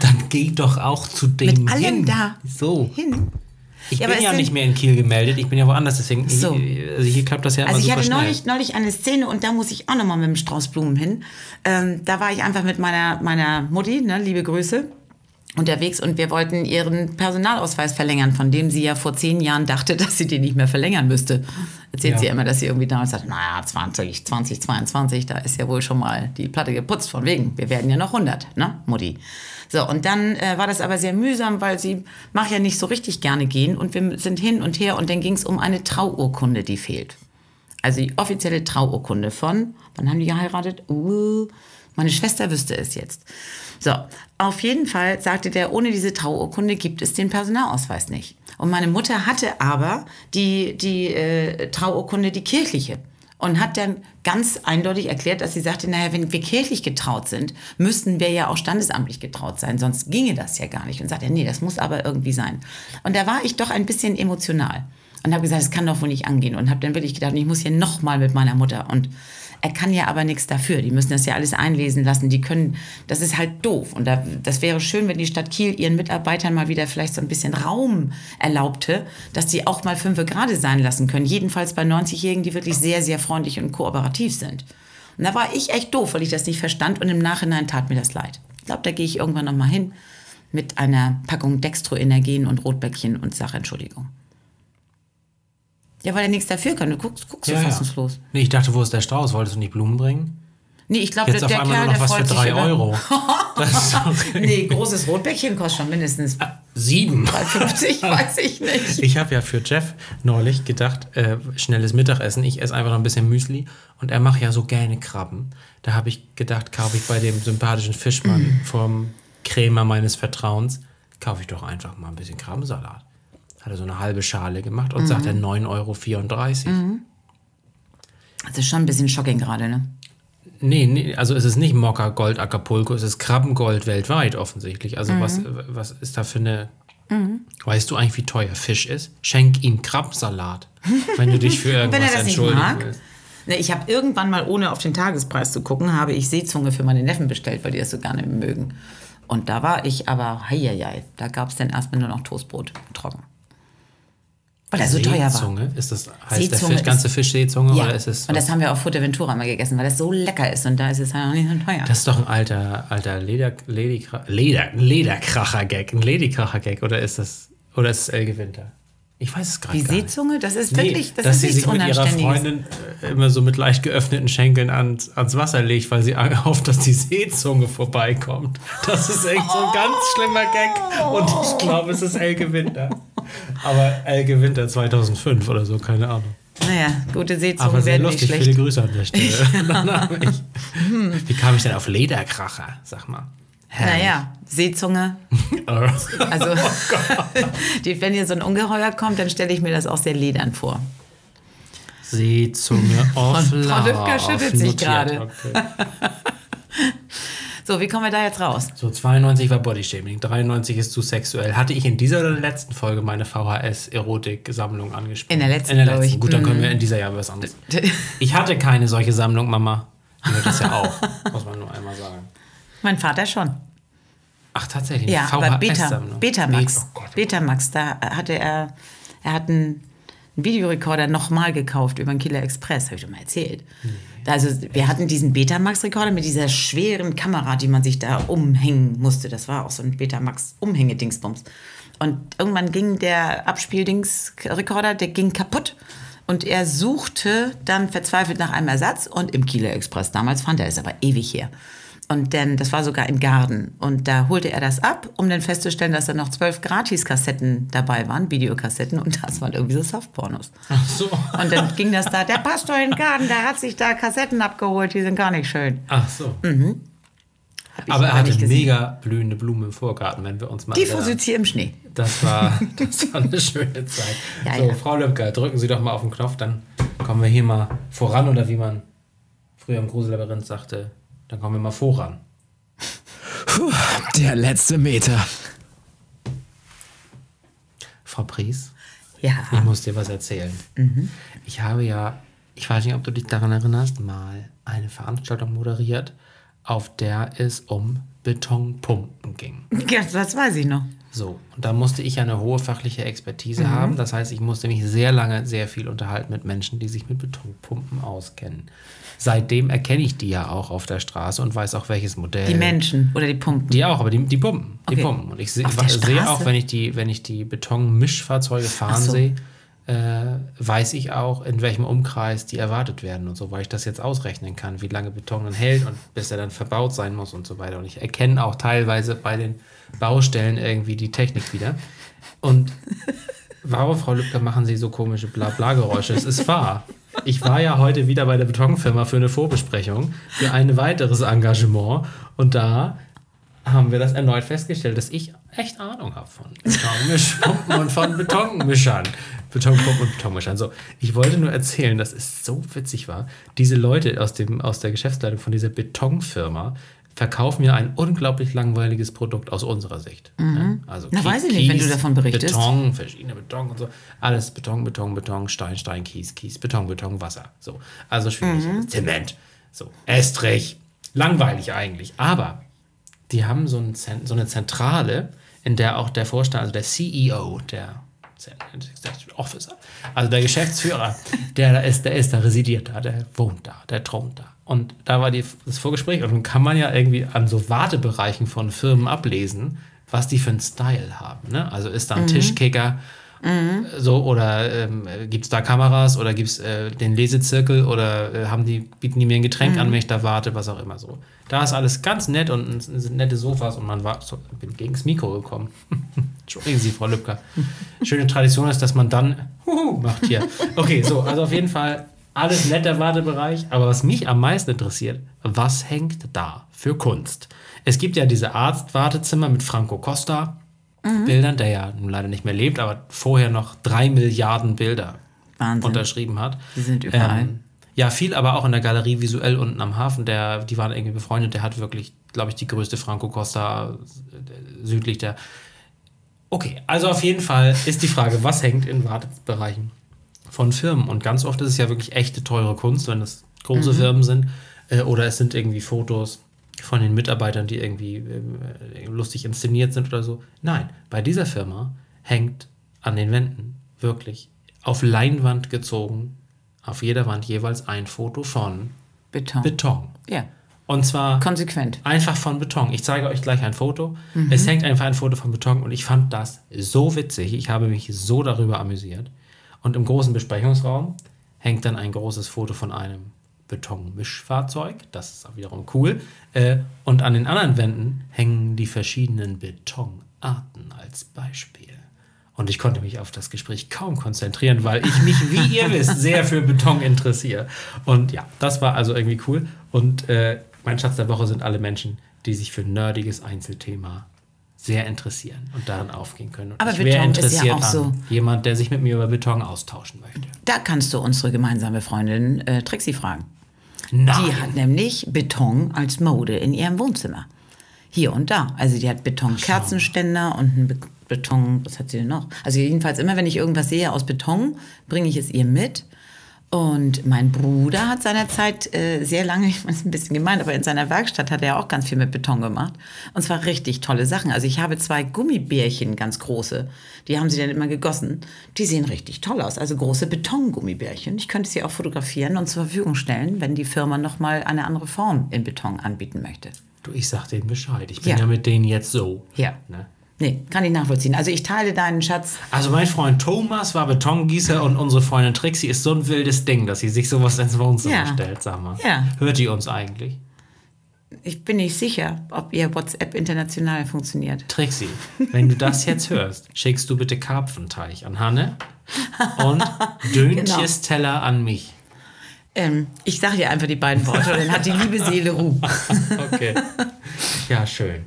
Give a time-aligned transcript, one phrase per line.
[0.00, 2.06] Dann geh doch auch zu dem mit allem hin.
[2.06, 2.88] da so.
[2.94, 3.32] hin.
[3.90, 6.52] Ich ja, bin ja nicht mehr in Kiel gemeldet, ich bin ja woanders, deswegen so.
[6.52, 9.52] also hier klappt das ja immer Also ich hatte neulich, neulich eine Szene und da
[9.52, 11.24] muss ich auch nochmal mit dem Strauß Blumen hin.
[11.64, 14.84] Ähm, da war ich einfach mit meiner, meiner Mutti, ne, liebe Grüße,
[15.56, 19.96] unterwegs und wir wollten ihren Personalausweis verlängern, von dem sie ja vor zehn Jahren dachte,
[19.96, 21.44] dass sie den nicht mehr verlängern müsste.
[21.92, 22.20] Erzählt ja.
[22.20, 25.98] sie immer, dass sie irgendwie damals sagt, naja, 20, 2022, da ist ja wohl schon
[25.98, 29.18] mal die Platte geputzt, von wegen, wir werden ja noch 100, ne, Mutti.
[29.68, 32.86] So, und dann äh, war das aber sehr mühsam, weil sie mag ja nicht so
[32.86, 35.84] richtig gerne gehen und wir sind hin und her und dann ging es um eine
[35.84, 37.16] Trauurkunde, die fehlt.
[37.82, 40.82] Also die offizielle Trauurkunde von, wann haben die geheiratet?
[40.88, 41.48] Uh,
[41.96, 43.22] meine Schwester wüsste es jetzt.
[43.78, 43.92] So,
[44.38, 48.36] auf jeden Fall sagte der, ohne diese Trauurkunde gibt es den Personalausweis nicht.
[48.58, 50.04] Und meine Mutter hatte aber
[50.34, 52.98] die, die äh, Trauurkunde, die kirchliche.
[53.38, 57.54] Und hat dann ganz eindeutig erklärt, dass sie sagte, naja, wenn wir kirchlich getraut sind,
[57.78, 61.00] müssten wir ja auch standesamtlich getraut sein, sonst ginge das ja gar nicht.
[61.00, 62.60] Und sagte, nee, das muss aber irgendwie sein.
[63.02, 64.84] Und da war ich doch ein bisschen emotional
[65.24, 66.54] und habe gesagt, das kann doch wohl nicht angehen.
[66.54, 68.88] Und habe dann wirklich gedacht, ich muss hier nochmal mit meiner Mutter.
[68.90, 69.08] Und
[69.62, 70.80] er kann ja aber nichts dafür.
[70.80, 72.30] Die müssen das ja alles einlesen lassen.
[72.30, 72.76] Die können,
[73.06, 73.92] das ist halt doof.
[73.92, 77.20] Und da, das wäre schön, wenn die Stadt Kiel ihren Mitarbeitern mal wieder vielleicht so
[77.20, 81.26] ein bisschen Raum erlaubte, dass die auch mal fünf gerade sein lassen können.
[81.26, 84.64] Jedenfalls bei 90-Jährigen, die wirklich sehr, sehr freundlich und kooperativ sind.
[85.18, 87.00] Und da war ich echt doof, weil ich das nicht verstand.
[87.00, 88.40] Und im Nachhinein tat mir das leid.
[88.58, 89.92] Ich glaube, da gehe ich irgendwann noch mal hin
[90.52, 94.08] mit einer Packung Dextroenergien und Rotbäckchen und sage Entschuldigung.
[96.02, 96.90] Ja, weil er nichts dafür kann.
[96.90, 98.14] Du guckst, guckst ja, so fassungslos.
[98.14, 98.20] Ja.
[98.32, 99.32] Nee, ich dachte, wo ist der Strauß?
[99.32, 100.38] Wolltest du nicht Blumen bringen?
[100.88, 102.96] Nee, ich glaube, der, der Kerl, nur noch was für drei Euro.
[104.34, 106.36] nee, großes Rotbäckchen kostet schon mindestens
[106.74, 107.24] Sieben.
[107.28, 108.98] 3,50 weiß ich nicht.
[108.98, 113.02] Ich habe ja für Jeff neulich gedacht, äh, schnelles Mittagessen, ich esse einfach noch ein
[113.02, 113.66] bisschen Müsli
[114.00, 115.50] und er macht ja so gerne Krabben.
[115.82, 119.10] Da habe ich gedacht, kaufe ich bei dem sympathischen Fischmann vom
[119.44, 120.80] Krämer meines Vertrauens,
[121.20, 123.04] kaufe ich doch einfach mal ein bisschen Krabbensalat.
[123.62, 125.06] Hat er so eine halbe Schale gemacht und mm.
[125.06, 125.92] sagt er 9,34 Euro.
[126.72, 127.02] Mm.
[128.46, 129.86] Das ist schon ein bisschen shocking gerade, ne?
[130.60, 134.98] Nee, nee, also es ist nicht Mokka Gold Acapulco, es ist Krabbengold weltweit offensichtlich.
[134.98, 135.20] Also mhm.
[135.20, 136.68] was, was ist da für eine.
[137.08, 137.40] Mhm.
[137.64, 139.12] Weißt du eigentlich, wie teuer Fisch ist?
[139.22, 140.68] Schenk ihm Krabbensalat,
[141.16, 142.84] wenn du dich für irgendwas wenn er das entschuldigen nicht mag.
[142.84, 143.00] willst.
[143.46, 146.84] Ne, ich habe irgendwann mal, ohne auf den Tagespreis zu gucken, habe ich Seezunge für
[146.84, 148.74] meine Neffen bestellt, weil die das so gerne mögen.
[149.26, 153.22] Und da war ich aber, heieiei, da gab es dann erstmal nur noch Toastbrot trocken.
[154.70, 155.30] Weil er so teuer war.
[155.30, 155.70] Seezunge?
[155.74, 157.84] Ist das, heißt Seezunge der Fisch, ganze Fischseezunge ja.
[157.84, 158.26] oder ist es?
[158.26, 160.90] Und das haben wir auf Fuerteventura mal gegessen, weil das so lecker ist und da
[160.90, 161.84] ist es halt auch nicht so teuer.
[161.88, 167.50] Das ist doch ein alter, alter Leder, Leder, Leder, Lederkracher-Gag, ein Lederkracher-Gag oder ist das,
[167.74, 168.70] oder ist es Elge Winter?
[169.22, 171.66] Ich weiß es gerade Die Seezunge, das ist nee, wirklich, das dass ist sie sich
[171.66, 172.64] mit ihrer Freundin
[173.02, 176.78] äh, immer so mit leicht geöffneten Schenkeln ans, ans Wasser legt, weil sie hofft, dass
[176.78, 178.58] die Seezunge vorbeikommt.
[178.86, 182.88] Das ist echt so ein ganz schlimmer Gag und ich glaube, es ist Elke Winter.
[183.62, 186.34] Aber Elke Winter 2005 oder so, keine Ahnung.
[186.66, 188.44] Naja, gute Seezunge Aber sehr lustig, nicht schlecht.
[188.44, 189.28] viele Grüße an der Stelle.
[191.26, 193.28] Wie kam ich denn auf Lederkracher, sag mal?
[193.72, 194.02] Herrlich.
[194.02, 195.16] Naja, Seezunge.
[195.66, 197.24] also, oh
[197.84, 200.52] die, wenn hier so ein Ungeheuer kommt, dann stelle ich mir das auch sehr ledern
[200.52, 200.80] vor.
[202.02, 205.20] Seezunge off Frau Lübcker schüttelt sich gerade.
[205.20, 205.62] Okay.
[207.64, 208.66] so, wie kommen wir da jetzt raus?
[208.74, 211.54] So, 92 war Bodyshaming, 93 ist zu sexuell.
[211.54, 215.34] Hatte ich in dieser letzten Folge meine VHS-Erotik-Sammlung angesprochen?
[215.34, 216.18] In der letzten, in der letzten.
[216.18, 216.72] Gut, dann können wir mhm.
[216.72, 217.54] in dieser Jahr was anderes.
[218.18, 219.86] Ich hatte keine solche Sammlung, Mama.
[220.24, 222.18] Du das ja auch, muss man nur einmal sagen.
[222.82, 223.54] Mein Vater schon.
[224.52, 225.10] Ach, tatsächlich?
[225.10, 226.78] Ja, aber Beta, Betamax.
[226.78, 227.14] Oh Gott.
[227.14, 228.74] Betamax, da hatte er,
[229.22, 229.82] er hat einen
[230.36, 233.64] Videorekorder nochmal gekauft über den Killer Express, habe ich doch mal erzählt.
[233.82, 233.90] Nee.
[234.26, 239.28] Also wir hatten diesen Betamax-Rekorder mit dieser schweren Kamera, die man sich da umhängen musste.
[239.28, 241.44] Das war auch so ein Betamax-Umhängedingsbums.
[241.98, 245.76] Und irgendwann ging der Abspieldings-Rekorder, der ging kaputt.
[246.26, 250.66] Und er suchte dann verzweifelt nach einem Ersatz und im Kieler Express, damals fand er
[250.66, 251.50] es aber ewig her,
[252.10, 253.72] und dann, das war sogar im Garten.
[253.78, 258.08] Und da holte er das ab, um dann festzustellen, dass da noch zwölf Gratis-Kassetten dabei
[258.08, 258.98] waren, Videokassetten.
[258.98, 260.50] Und das waren irgendwie so Softpornos.
[260.68, 261.08] Ach so.
[261.40, 264.42] Und dann ging das da, der Pastor in den Garten, der hat sich da Kassetten
[264.42, 265.78] abgeholt, die sind gar nicht schön.
[265.86, 266.34] Ach so.
[266.42, 266.80] Mhm.
[267.88, 270.74] Aber er hatte mega blühende Blumen im Vorgarten, wenn wir uns mal.
[270.74, 271.74] Die hier im Schnee.
[271.94, 274.16] Das war, das war eine schöne Zeit.
[274.44, 274.74] Ja, so, ja.
[274.74, 276.62] Frau Löbker, drücken Sie doch mal auf den Knopf, dann
[276.98, 278.82] kommen wir hier mal voran oder wie man
[279.56, 280.90] früher im Grusellabyrinth sagte,
[281.30, 282.18] dann kommen wir mal voran.
[283.46, 283.72] Puh,
[284.16, 285.24] der letzte Meter.
[288.02, 288.72] Frau Pries?
[289.20, 289.46] Ja.
[289.52, 290.52] Ich muss dir was erzählen.
[290.76, 291.08] Mhm.
[291.46, 292.18] Ich habe ja,
[292.56, 296.14] ich weiß nicht, ob du dich daran erinnerst, mal eine Veranstaltung moderiert,
[296.64, 299.66] auf der es um Betonpumpen ging.
[299.88, 300.84] Ja, das weiß ich noch.
[301.12, 303.70] So, und da musste ich eine hohe fachliche Expertise mhm.
[303.70, 303.96] haben.
[303.96, 307.18] Das heißt, ich musste mich sehr lange, sehr viel unterhalten mit Menschen, die sich mit
[307.18, 308.70] Betonpumpen auskennen
[309.20, 312.46] seitdem erkenne ich die ja auch auf der Straße und weiß auch welches Modell.
[312.46, 313.68] Die Menschen oder die Pumpen?
[313.68, 314.78] Die auch, aber die, die Pumpen.
[314.88, 315.02] Die okay.
[315.02, 315.30] Pumpen.
[315.32, 319.12] Und ich sehe seh auch, wenn ich die, wenn ich die Betonmischfahrzeuge fahren so.
[319.12, 319.34] sehe,
[319.90, 323.84] äh, weiß ich auch, in welchem Umkreis die erwartet werden und so, weil ich das
[323.84, 327.34] jetzt ausrechnen kann, wie lange Beton dann hält und bis er dann verbaut sein muss
[327.34, 327.78] und so weiter.
[327.78, 329.56] Und ich erkenne auch teilweise bei den
[329.98, 331.74] Baustellen irgendwie die Technik wieder.
[332.40, 332.72] Und
[333.64, 336.14] warum, Frau Lübcker, machen Sie so komische Blabla-Geräusche?
[336.14, 336.84] Es ist wahr.
[337.24, 342.06] Ich war ja heute wieder bei der Betonfirma für eine Vorbesprechung, für ein weiteres Engagement.
[342.36, 342.96] Und da
[343.64, 349.08] haben wir das erneut festgestellt, dass ich echt Ahnung habe von Betonmischpumpen und von Betonmischern.
[349.50, 350.56] Betonpumpen und Betonmischern.
[350.56, 353.26] So, ich wollte nur erzählen, dass es so witzig war.
[353.58, 356.74] Diese Leute aus, dem, aus der Geschäftsleitung von dieser Betonfirma
[357.14, 360.32] verkaufen ja ein unglaublich langweiliges Produkt aus unserer Sicht.
[360.38, 360.84] Mhm.
[360.86, 362.54] Also Na, Kies, weiß ich nicht, wenn du davon berichtest.
[362.54, 363.88] Beton, verschiedene Beton und so.
[364.20, 367.50] Alles Beton, Beton, Beton, Stein, Stein, Kies, Kies, Beton, Beton, Wasser.
[367.58, 367.78] So.
[368.08, 368.64] Also schwierig.
[368.64, 368.88] Mhm.
[368.88, 369.36] Zement.
[369.72, 369.90] So.
[370.06, 370.78] Estrich.
[371.12, 372.14] Langweilig eigentlich.
[372.16, 372.62] Aber
[373.32, 375.30] die haben so, ein, so eine Zentrale,
[375.62, 378.02] in der auch der Vorstand, also der CEO, der
[379.36, 379.72] Officer,
[380.14, 381.14] also der Geschäftsführer,
[381.56, 384.44] der da ist, der ist da, residiert da, der wohnt da, der thront da.
[384.64, 388.46] Und da war die, das Vorgespräch und dann kann man ja irgendwie an so Wartebereichen
[388.46, 389.78] von Firmen ablesen,
[390.10, 391.50] was die für einen Style haben.
[391.50, 391.70] Ne?
[391.72, 392.28] Also ist da ein mhm.
[392.28, 392.98] Tischkicker
[393.42, 393.86] mhm.
[393.98, 398.46] so oder ähm, gibt es da Kameras oder gibt es äh, den Lesezirkel oder äh,
[398.46, 399.80] haben die, bieten die mir ein Getränk mhm.
[399.80, 401.18] an, wenn ich da warte, was auch immer so.
[401.48, 404.92] Da ist alles ganz nett und sind nette Sofas und man war, so, bin gegen
[404.92, 405.70] das Mikro gekommen.
[406.50, 407.38] Entschuldigen Sie, Frau Lübcker.
[408.02, 410.44] Schöne Tradition ist, dass man dann huhu, macht hier.
[410.74, 413.66] Okay, so, also auf jeden Fall alles nett der Wartebereich.
[413.70, 417.48] Aber was mich am meisten interessiert, was hängt da für Kunst?
[417.84, 420.56] Es gibt ja diese Arztwartezimmer mit Franco Costa.
[421.04, 421.24] Mhm.
[421.24, 425.20] Bildern, der ja nun leider nicht mehr lebt, aber vorher noch drei Milliarden Bilder
[425.58, 425.86] Wahnsinn.
[425.86, 426.58] unterschrieben hat.
[426.74, 427.42] Die sind überall.
[427.42, 427.60] Ähm,
[427.94, 430.24] ja, viel, aber auch in der Galerie visuell unten am Hafen.
[430.24, 431.54] Der, die waren irgendwie befreundet.
[431.54, 433.98] Der hat wirklich, glaube ich, die größte Franco Costa
[434.32, 435.36] äh, südlich der.
[436.50, 439.92] Okay, also auf jeden Fall ist die Frage, was hängt in Wartebereichen
[440.50, 441.08] von Firmen?
[441.08, 443.96] Und ganz oft ist es ja wirklich echte teure Kunst, wenn es große mhm.
[443.96, 444.48] Firmen sind.
[444.88, 446.42] Äh, oder es sind irgendwie Fotos
[446.82, 450.42] von den Mitarbeitern, die irgendwie äh, lustig inszeniert sind oder so.
[450.60, 452.68] Nein, bei dieser Firma hängt
[453.00, 454.48] an den Wänden wirklich
[454.82, 456.36] auf Leinwand gezogen,
[456.82, 458.90] auf jeder Wand jeweils ein Foto von
[459.30, 459.62] Beton.
[459.62, 460.08] Beton.
[460.28, 460.46] Ja.
[460.90, 462.00] Und zwar konsequent.
[462.02, 462.92] Einfach von Beton.
[462.92, 464.16] Ich zeige euch gleich ein Foto.
[464.34, 464.50] Mhm.
[464.50, 467.54] Es hängt einfach ein Foto von Beton und ich fand das so witzig.
[467.54, 469.30] Ich habe mich so darüber amüsiert.
[469.82, 471.14] Und im großen Besprechungsraum
[471.58, 473.20] hängt dann ein großes Foto von einem
[473.68, 474.96] Betonmischfahrzeug.
[475.12, 476.20] Das ist auch wiederum cool.
[476.54, 481.86] Äh, und an den anderen Wänden hängen die verschiedenen Betonarten als Beispiel.
[482.56, 486.20] Und ich konnte mich auf das Gespräch kaum konzentrieren, weil ich mich, wie ihr wisst,
[486.20, 487.68] sehr für Beton interessiere.
[488.06, 489.68] Und ja, das war also irgendwie cool.
[489.92, 494.26] Und äh, mein Schatz der Woche sind alle Menschen, die sich für ein nerdiges Einzelthema
[494.76, 496.72] sehr interessieren und darin aufgehen können.
[496.72, 498.12] Und Aber Beton ist ja auch so.
[498.30, 500.40] Jemand, der sich mit mir über Beton austauschen möchte.
[500.64, 503.44] Da kannst du unsere gemeinsame Freundin äh, Trixie fragen.
[504.10, 504.36] Nein.
[504.46, 507.46] Die hat nämlich Beton als Mode in ihrem Wohnzimmer.
[508.08, 508.68] Hier und da.
[508.78, 512.48] Also die hat Betonkerzenständer und einen Beton, was hat sie denn noch?
[512.64, 514.76] Also jedenfalls immer, wenn ich irgendwas sehe aus Beton,
[515.08, 516.04] bringe ich es ihr mit.
[516.72, 520.84] Und mein Bruder hat seinerzeit äh, sehr lange, ich meine, ein bisschen gemeint, aber in
[520.84, 522.94] seiner Werkstatt hat er auch ganz viel mit Beton gemacht.
[523.34, 524.52] Und zwar richtig tolle Sachen.
[524.52, 526.88] Also ich habe zwei Gummibärchen, ganz große.
[527.26, 528.42] Die haben sie dann immer gegossen.
[528.78, 529.78] Die sehen richtig toll aus.
[529.78, 531.38] Also große Betongummibärchen.
[531.38, 535.08] Ich könnte sie auch fotografieren und zur Verfügung stellen, wenn die Firma nochmal eine andere
[535.08, 536.70] Form in Beton anbieten möchte.
[537.02, 538.10] Du, ich sag denen Bescheid.
[538.12, 539.44] Ich bin ja, ja mit denen jetzt so.
[539.56, 539.76] Ja.
[539.88, 540.06] Ne?
[540.40, 541.34] Nee, kann ich nachvollziehen.
[541.34, 542.56] Also ich teile deinen Schatz.
[542.70, 546.86] Also mein Freund Thomas war Betongießer und unsere Freundin Trixie ist so ein wildes Ding,
[546.86, 548.32] dass sie sich sowas ins Wohnzimmer ja.
[548.32, 548.96] stellt, sag mal.
[549.04, 549.24] Ja.
[549.38, 550.38] Hört die uns eigentlich?
[551.42, 554.66] Ich bin nicht sicher, ob ihr WhatsApp international funktioniert.
[554.66, 555.10] Trixie,
[555.52, 558.76] wenn du das jetzt hörst, schickst du bitte Karpfenteich an Hanne
[559.62, 559.84] und
[560.34, 561.44] Döntjes-Teller genau.
[561.44, 561.92] an mich.
[562.74, 565.78] Ähm, ich sage dir einfach die beiden Worte, dann hat die liebe Seele Ruhe.
[566.52, 566.74] okay.
[567.68, 568.24] Ja, schön.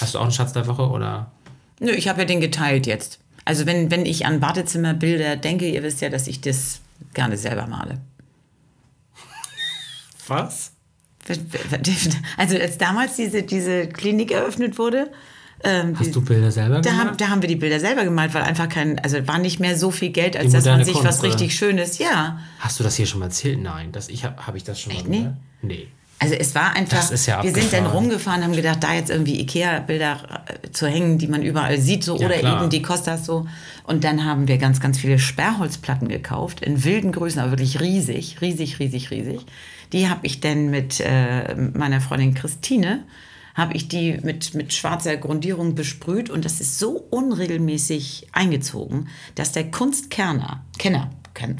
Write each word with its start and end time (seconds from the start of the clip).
Hast 0.00 0.14
du 0.14 0.18
auch 0.18 0.22
einen 0.22 0.32
Schatz 0.32 0.54
der 0.54 0.66
Woche 0.66 0.88
oder? 0.88 1.30
Nö, 1.80 1.90
ich 1.90 2.08
habe 2.08 2.20
ja 2.20 2.24
den 2.24 2.40
geteilt 2.40 2.86
jetzt. 2.86 3.18
Also 3.44 3.66
wenn, 3.66 3.90
wenn 3.90 4.06
ich 4.06 4.26
an 4.26 4.38
Badezimmerbilder 4.38 5.36
denke, 5.36 5.68
ihr 5.68 5.82
wisst 5.82 6.00
ja, 6.00 6.08
dass 6.08 6.28
ich 6.28 6.40
das 6.40 6.80
gerne 7.14 7.36
selber 7.36 7.66
male. 7.66 8.00
Was? 10.28 10.72
Also 12.36 12.56
als 12.56 12.78
damals 12.78 13.16
diese, 13.16 13.42
diese 13.42 13.88
Klinik 13.88 14.30
eröffnet 14.30 14.78
wurde, 14.78 15.10
ähm, 15.62 15.98
Hast 15.98 16.14
du 16.14 16.22
Bilder 16.22 16.50
selber 16.50 16.80
da 16.80 16.90
gemalt? 16.90 17.08
Haben, 17.08 17.16
da 17.18 17.28
haben 17.28 17.42
wir 17.42 17.48
die 17.48 17.56
Bilder 17.56 17.80
selber 17.80 18.04
gemalt, 18.04 18.32
weil 18.32 18.42
einfach 18.42 18.68
kein, 18.68 18.98
also 18.98 19.26
war 19.28 19.38
nicht 19.38 19.60
mehr 19.60 19.76
so 19.76 19.90
viel 19.90 20.10
Geld, 20.10 20.36
als 20.36 20.52
dass 20.52 20.64
man 20.64 20.84
sich 20.84 20.94
Kunst, 20.94 21.06
was 21.06 21.22
richtig 21.22 21.54
Schönes, 21.54 21.98
ja. 21.98 22.40
Zu 22.68 22.82
das 22.82 22.96
hier 22.96 23.06
schon 23.06 23.20
mal 23.20 23.26
erzählt? 23.26 23.60
Nein, 23.60 23.92
das, 23.92 24.08
ich 24.08 24.24
habe 24.24 24.46
hab 24.46 24.54
ich 24.54 24.64
das 24.64 24.80
schon 24.80 24.92
Echt, 24.92 25.08
mal? 25.08 25.36
Nee. 25.62 25.76
nee. 25.76 25.88
Also 26.22 26.34
es 26.34 26.54
war 26.54 26.74
einfach, 26.74 27.10
ja 27.26 27.42
wir 27.42 27.54
sind 27.54 27.72
dann 27.72 27.86
rumgefahren, 27.86 28.44
haben 28.44 28.52
gedacht, 28.52 28.82
da 28.82 28.92
jetzt 28.92 29.08
irgendwie 29.08 29.40
Ikea-Bilder 29.40 30.44
äh, 30.46 30.70
zu 30.70 30.86
hängen, 30.86 31.16
die 31.16 31.26
man 31.26 31.42
überall 31.42 31.80
sieht, 31.80 32.04
so 32.04 32.18
ja, 32.18 32.26
oder 32.26 32.36
klar. 32.36 32.60
eben 32.60 32.70
die 32.70 32.82
Costas 32.82 33.24
so. 33.24 33.46
Und 33.84 34.04
dann 34.04 34.26
haben 34.26 34.46
wir 34.46 34.58
ganz, 34.58 34.80
ganz 34.80 34.98
viele 34.98 35.18
Sperrholzplatten 35.18 36.08
gekauft, 36.08 36.60
in 36.60 36.84
wilden 36.84 37.12
Größen, 37.12 37.40
aber 37.40 37.52
wirklich 37.52 37.80
riesig, 37.80 38.42
riesig, 38.42 38.78
riesig, 38.78 39.10
riesig. 39.10 39.46
Die 39.94 40.10
habe 40.10 40.26
ich 40.26 40.40
dann 40.40 40.68
mit 40.68 41.00
äh, 41.00 41.54
meiner 41.54 42.02
Freundin 42.02 42.34
Christine, 42.34 43.04
habe 43.54 43.72
ich 43.72 43.88
die 43.88 44.18
mit, 44.22 44.54
mit 44.54 44.74
schwarzer 44.74 45.16
Grundierung 45.16 45.74
besprüht 45.74 46.28
und 46.28 46.44
das 46.44 46.60
ist 46.60 46.78
so 46.78 46.90
unregelmäßig 47.10 48.28
eingezogen, 48.32 49.08
dass 49.36 49.52
der 49.52 49.70
Kunstkerner, 49.70 50.64
Kenner, 50.78 51.10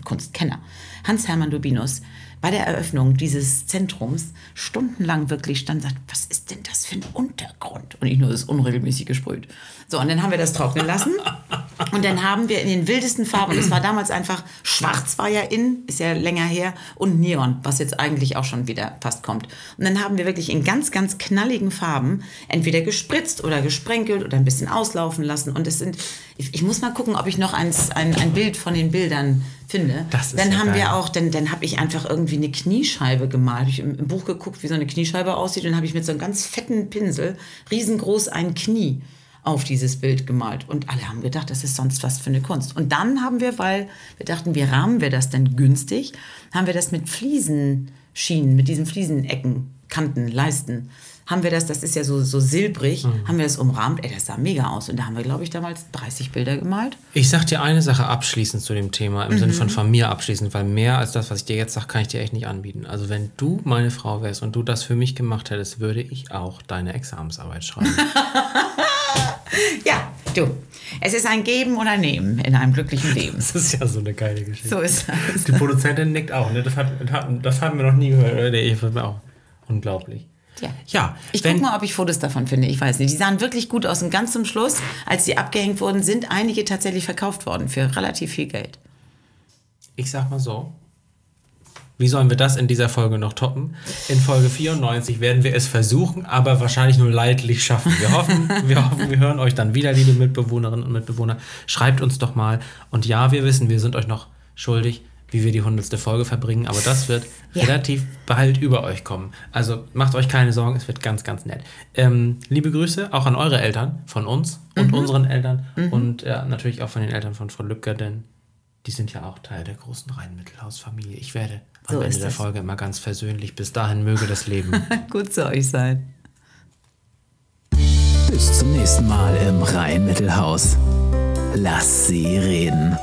Kunstkenner, 0.04 0.60
Hans-Hermann 1.06 1.50
Dubinus, 1.50 2.02
bei 2.40 2.50
der 2.50 2.66
Eröffnung 2.66 3.16
dieses 3.16 3.66
Zentrums 3.66 4.32
stundenlang 4.54 5.30
wirklich 5.30 5.60
stand 5.60 5.82
und 5.82 5.90
sagt, 5.90 6.00
was 6.08 6.24
ist 6.26 6.50
denn 6.50 6.58
das 6.62 6.86
für 6.86 6.96
ein 6.96 7.04
Untergrund? 7.12 7.96
Und 8.00 8.06
ich 8.06 8.18
nur, 8.18 8.30
das 8.30 8.42
ist 8.42 8.48
unregelmäßig 8.48 9.06
gesprüht. 9.06 9.48
So, 9.88 10.00
und 10.00 10.08
dann 10.08 10.22
haben 10.22 10.30
wir 10.30 10.38
das 10.38 10.52
trocknen 10.52 10.86
lassen. 10.86 11.12
Und 11.92 12.04
dann 12.04 12.22
haben 12.22 12.48
wir 12.48 12.60
in 12.60 12.68
den 12.68 12.86
wildesten 12.86 13.26
Farben, 13.26 13.56
das 13.56 13.70
war 13.70 13.80
damals 13.80 14.10
einfach, 14.10 14.44
schwarz 14.62 15.18
war 15.18 15.28
ja 15.28 15.40
in, 15.40 15.84
ist 15.86 15.98
ja 15.98 16.12
länger 16.12 16.44
her, 16.44 16.74
und 16.94 17.18
Neon, 17.18 17.58
was 17.62 17.78
jetzt 17.78 17.98
eigentlich 17.98 18.36
auch 18.36 18.44
schon 18.44 18.68
wieder 18.68 18.96
fast 19.00 19.22
kommt. 19.22 19.48
Und 19.76 19.84
dann 19.84 20.02
haben 20.02 20.16
wir 20.16 20.26
wirklich 20.26 20.50
in 20.50 20.62
ganz, 20.62 20.90
ganz 20.90 21.18
knalligen 21.18 21.70
Farben 21.70 22.22
entweder 22.48 22.82
gespritzt 22.82 23.44
oder 23.44 23.62
gesprenkelt 23.62 24.22
oder 24.22 24.36
ein 24.36 24.44
bisschen 24.44 24.68
auslaufen 24.68 25.24
lassen. 25.24 25.52
Und 25.52 25.66
es 25.66 25.78
sind, 25.78 25.98
ich, 26.40 26.54
ich 26.54 26.62
muss 26.62 26.80
mal 26.80 26.92
gucken, 26.94 27.16
ob 27.16 27.26
ich 27.26 27.36
noch 27.36 27.52
eins, 27.52 27.90
ein, 27.90 28.14
ein 28.14 28.32
Bild 28.32 28.56
von 28.56 28.72
den 28.72 28.90
Bildern 28.90 29.44
finde. 29.68 30.06
Das 30.10 30.28
ist 30.28 30.38
dann 30.38 30.52
ja 30.52 30.58
haben 30.58 30.68
geil. 30.68 30.76
wir 30.76 30.94
auch, 30.94 31.10
dann, 31.10 31.30
dann 31.30 31.52
habe 31.52 31.66
ich 31.66 31.78
einfach 31.78 32.08
irgendwie 32.08 32.36
eine 32.36 32.50
Kniescheibe 32.50 33.28
gemalt. 33.28 33.68
Ich 33.68 33.80
im, 33.80 33.98
im 33.98 34.08
Buch 34.08 34.24
geguckt, 34.24 34.62
wie 34.62 34.66
so 34.66 34.74
eine 34.74 34.86
Kniescheibe 34.86 35.36
aussieht. 35.36 35.64
Und 35.64 35.70
dann 35.70 35.76
habe 35.76 35.86
ich 35.86 35.92
mit 35.92 36.06
so 36.06 36.12
einem 36.12 36.18
ganz 36.18 36.46
fetten 36.46 36.88
Pinsel 36.88 37.36
riesengroß 37.70 38.28
ein 38.28 38.54
Knie 38.54 39.02
auf 39.42 39.64
dieses 39.64 40.00
Bild 40.00 40.26
gemalt. 40.26 40.66
Und 40.66 40.88
alle 40.88 41.06
haben 41.08 41.20
gedacht, 41.20 41.50
das 41.50 41.62
ist 41.62 41.76
sonst 41.76 42.02
was 42.02 42.18
für 42.18 42.30
eine 42.30 42.40
Kunst. 42.40 42.74
Und 42.74 42.90
dann 42.90 43.22
haben 43.22 43.40
wir, 43.40 43.58
weil 43.58 43.88
wir 44.16 44.24
dachten, 44.24 44.54
wie 44.54 44.62
rahmen 44.62 45.02
wir 45.02 45.10
das 45.10 45.28
denn 45.28 45.56
günstig, 45.56 46.12
haben 46.54 46.66
wir 46.66 46.74
das 46.74 46.90
mit 46.90 47.10
Fliesenschienen, 47.10 48.56
mit 48.56 48.66
diesen 48.66 48.86
Fliesenecken, 48.86 49.74
Kanten, 49.88 50.28
Leisten 50.28 50.88
haben 51.30 51.44
wir 51.44 51.50
das, 51.50 51.64
das 51.66 51.84
ist 51.84 51.94
ja 51.94 52.02
so, 52.02 52.22
so 52.22 52.40
silbrig, 52.40 53.04
mhm. 53.04 53.28
haben 53.28 53.38
wir 53.38 53.44
das 53.44 53.56
umrahmt. 53.56 54.04
Ey, 54.04 54.10
das 54.12 54.26
sah 54.26 54.36
mega 54.36 54.66
aus. 54.66 54.88
Und 54.88 54.96
da 54.98 55.04
haben 55.04 55.16
wir, 55.16 55.22
glaube 55.22 55.44
ich, 55.44 55.50
damals 55.50 55.86
30 55.92 56.32
Bilder 56.32 56.56
gemalt. 56.56 56.96
Ich 57.14 57.30
sag 57.30 57.46
dir 57.46 57.62
eine 57.62 57.82
Sache 57.82 58.06
abschließend 58.06 58.60
zu 58.62 58.74
dem 58.74 58.90
Thema, 58.90 59.26
im 59.26 59.34
mhm. 59.34 59.38
Sinne 59.38 59.52
von 59.52 59.68
mhm. 59.68 59.70
von 59.70 59.90
mir 59.90 60.08
abschließend, 60.08 60.52
weil 60.52 60.64
mehr 60.64 60.98
als 60.98 61.12
das, 61.12 61.30
was 61.30 61.40
ich 61.40 61.44
dir 61.44 61.56
jetzt 61.56 61.74
sage, 61.74 61.86
kann 61.86 62.02
ich 62.02 62.08
dir 62.08 62.20
echt 62.20 62.32
nicht 62.32 62.48
anbieten. 62.48 62.84
Also 62.84 63.08
wenn 63.08 63.30
du 63.36 63.60
meine 63.62 63.92
Frau 63.92 64.22
wärst 64.22 64.42
und 64.42 64.56
du 64.56 64.64
das 64.64 64.82
für 64.82 64.96
mich 64.96 65.14
gemacht 65.14 65.50
hättest, 65.50 65.78
würde 65.78 66.02
ich 66.02 66.32
auch 66.32 66.62
deine 66.62 66.94
Examensarbeit 66.94 67.64
schreiben. 67.64 67.94
ja, 69.84 70.10
du. 70.34 70.48
Es 71.00 71.14
ist 71.14 71.28
ein 71.28 71.44
Geben 71.44 71.76
oder 71.76 71.96
Nehmen 71.96 72.40
in 72.40 72.56
einem 72.56 72.72
glücklichen 72.72 73.14
Leben. 73.14 73.36
Das 73.36 73.54
ist 73.54 73.78
ja 73.78 73.86
so 73.86 74.00
eine 74.00 74.12
geile 74.14 74.42
Geschichte. 74.42 74.68
So 74.68 74.80
ist 74.80 75.06
das. 75.08 75.44
Die 75.44 75.52
Produzentin 75.52 76.10
nickt 76.10 76.32
auch. 76.32 76.50
Ne? 76.52 76.64
Das, 76.64 76.74
hat, 76.74 76.88
das 77.42 77.62
haben 77.62 77.78
wir 77.78 77.86
noch 77.86 77.94
nie 77.96 78.10
gehört. 78.10 78.50
Nee, 78.50 78.72
ich 78.72 78.82
auch. 78.96 79.20
Unglaublich. 79.68 80.26
Ja. 80.60 80.70
ja 80.86 81.16
ich 81.32 81.42
gucke 81.42 81.58
mal, 81.58 81.76
ob 81.76 81.82
ich 81.82 81.94
Fotos 81.94 82.18
davon 82.18 82.46
finde. 82.46 82.68
Ich 82.68 82.80
weiß 82.80 82.98
nicht. 82.98 83.12
Die 83.12 83.16
sahen 83.16 83.40
wirklich 83.40 83.68
gut 83.68 83.86
aus. 83.86 84.02
Und 84.02 84.10
ganz 84.10 84.32
zum 84.32 84.44
Schluss, 84.44 84.76
als 85.06 85.24
die 85.24 85.36
abgehängt 85.38 85.80
wurden, 85.80 86.02
sind 86.02 86.30
einige 86.30 86.64
tatsächlich 86.64 87.04
verkauft 87.04 87.46
worden 87.46 87.68
für 87.68 87.94
relativ 87.96 88.32
viel 88.32 88.46
Geld. 88.46 88.78
Ich 89.96 90.10
sag 90.10 90.30
mal 90.30 90.40
so. 90.40 90.72
Wie 91.98 92.08
sollen 92.08 92.30
wir 92.30 92.36
das 92.38 92.56
in 92.56 92.66
dieser 92.66 92.88
Folge 92.88 93.18
noch 93.18 93.34
toppen? 93.34 93.76
In 94.08 94.18
Folge 94.18 94.48
94 94.48 95.20
werden 95.20 95.44
wir 95.44 95.54
es 95.54 95.66
versuchen, 95.66 96.24
aber 96.24 96.58
wahrscheinlich 96.58 96.96
nur 96.96 97.10
leidlich 97.10 97.62
schaffen. 97.62 97.92
Wir 98.00 98.12
hoffen, 98.12 98.48
wir 98.64 98.90
hoffen, 98.90 99.10
wir 99.10 99.18
hören 99.18 99.38
euch 99.38 99.54
dann 99.54 99.74
wieder, 99.74 99.92
liebe 99.92 100.14
Mitbewohnerinnen 100.14 100.86
und 100.86 100.92
Mitbewohner. 100.92 101.36
Schreibt 101.66 102.00
uns 102.00 102.18
doch 102.18 102.34
mal. 102.34 102.60
Und 102.90 103.04
ja, 103.04 103.32
wir 103.32 103.44
wissen, 103.44 103.68
wir 103.68 103.80
sind 103.80 103.96
euch 103.96 104.06
noch 104.06 104.28
schuldig 104.54 105.02
wie 105.30 105.44
wir 105.44 105.52
die 105.52 105.62
hundertste 105.62 105.98
Folge 105.98 106.24
verbringen, 106.24 106.66
aber 106.66 106.80
das 106.84 107.08
wird 107.08 107.26
ja. 107.54 107.64
relativ 107.64 108.04
bald 108.26 108.58
über 108.58 108.82
euch 108.82 109.04
kommen. 109.04 109.32
Also 109.52 109.84
macht 109.92 110.14
euch 110.14 110.28
keine 110.28 110.52
Sorgen, 110.52 110.76
es 110.76 110.88
wird 110.88 111.02
ganz, 111.02 111.24
ganz 111.24 111.46
nett. 111.46 111.62
Ähm, 111.94 112.38
liebe 112.48 112.70
Grüße 112.70 113.12
auch 113.12 113.26
an 113.26 113.36
eure 113.36 113.60
Eltern 113.60 114.02
von 114.06 114.26
uns 114.26 114.60
und 114.76 114.88
mhm. 114.88 114.94
unseren 114.94 115.24
Eltern 115.24 115.66
mhm. 115.76 115.92
und 115.92 116.22
ja, 116.22 116.44
natürlich 116.44 116.82
auch 116.82 116.88
von 116.88 117.02
den 117.02 117.10
Eltern 117.10 117.34
von 117.34 117.50
Frau 117.50 117.64
Lübcker, 117.64 117.94
denn 117.94 118.24
die 118.86 118.90
sind 118.90 119.12
ja 119.12 119.24
auch 119.24 119.38
Teil 119.38 119.64
der 119.64 119.74
großen 119.74 120.10
Rhein-Mittelhaus-Familie. 120.10 121.16
Ich 121.16 121.34
werde 121.34 121.60
am 121.86 121.96
so 121.96 122.00
Ende 122.00 122.18
der 122.18 122.30
Folge 122.30 122.60
immer 122.60 122.76
ganz 122.76 122.98
versöhnlich. 122.98 123.54
Bis 123.54 123.72
dahin 123.72 124.04
möge 124.04 124.26
das 124.26 124.46
Leben 124.46 124.72
gut 125.10 125.32
zu 125.32 125.46
euch 125.46 125.68
sein. 125.68 126.14
Bis 128.30 128.58
zum 128.58 128.72
nächsten 128.72 129.06
Mal 129.06 129.36
im 129.36 129.62
Rhein-Mittelhaus. 129.62 130.76
Lass 131.54 132.06
sie 132.06 132.38
reden. 132.38 132.96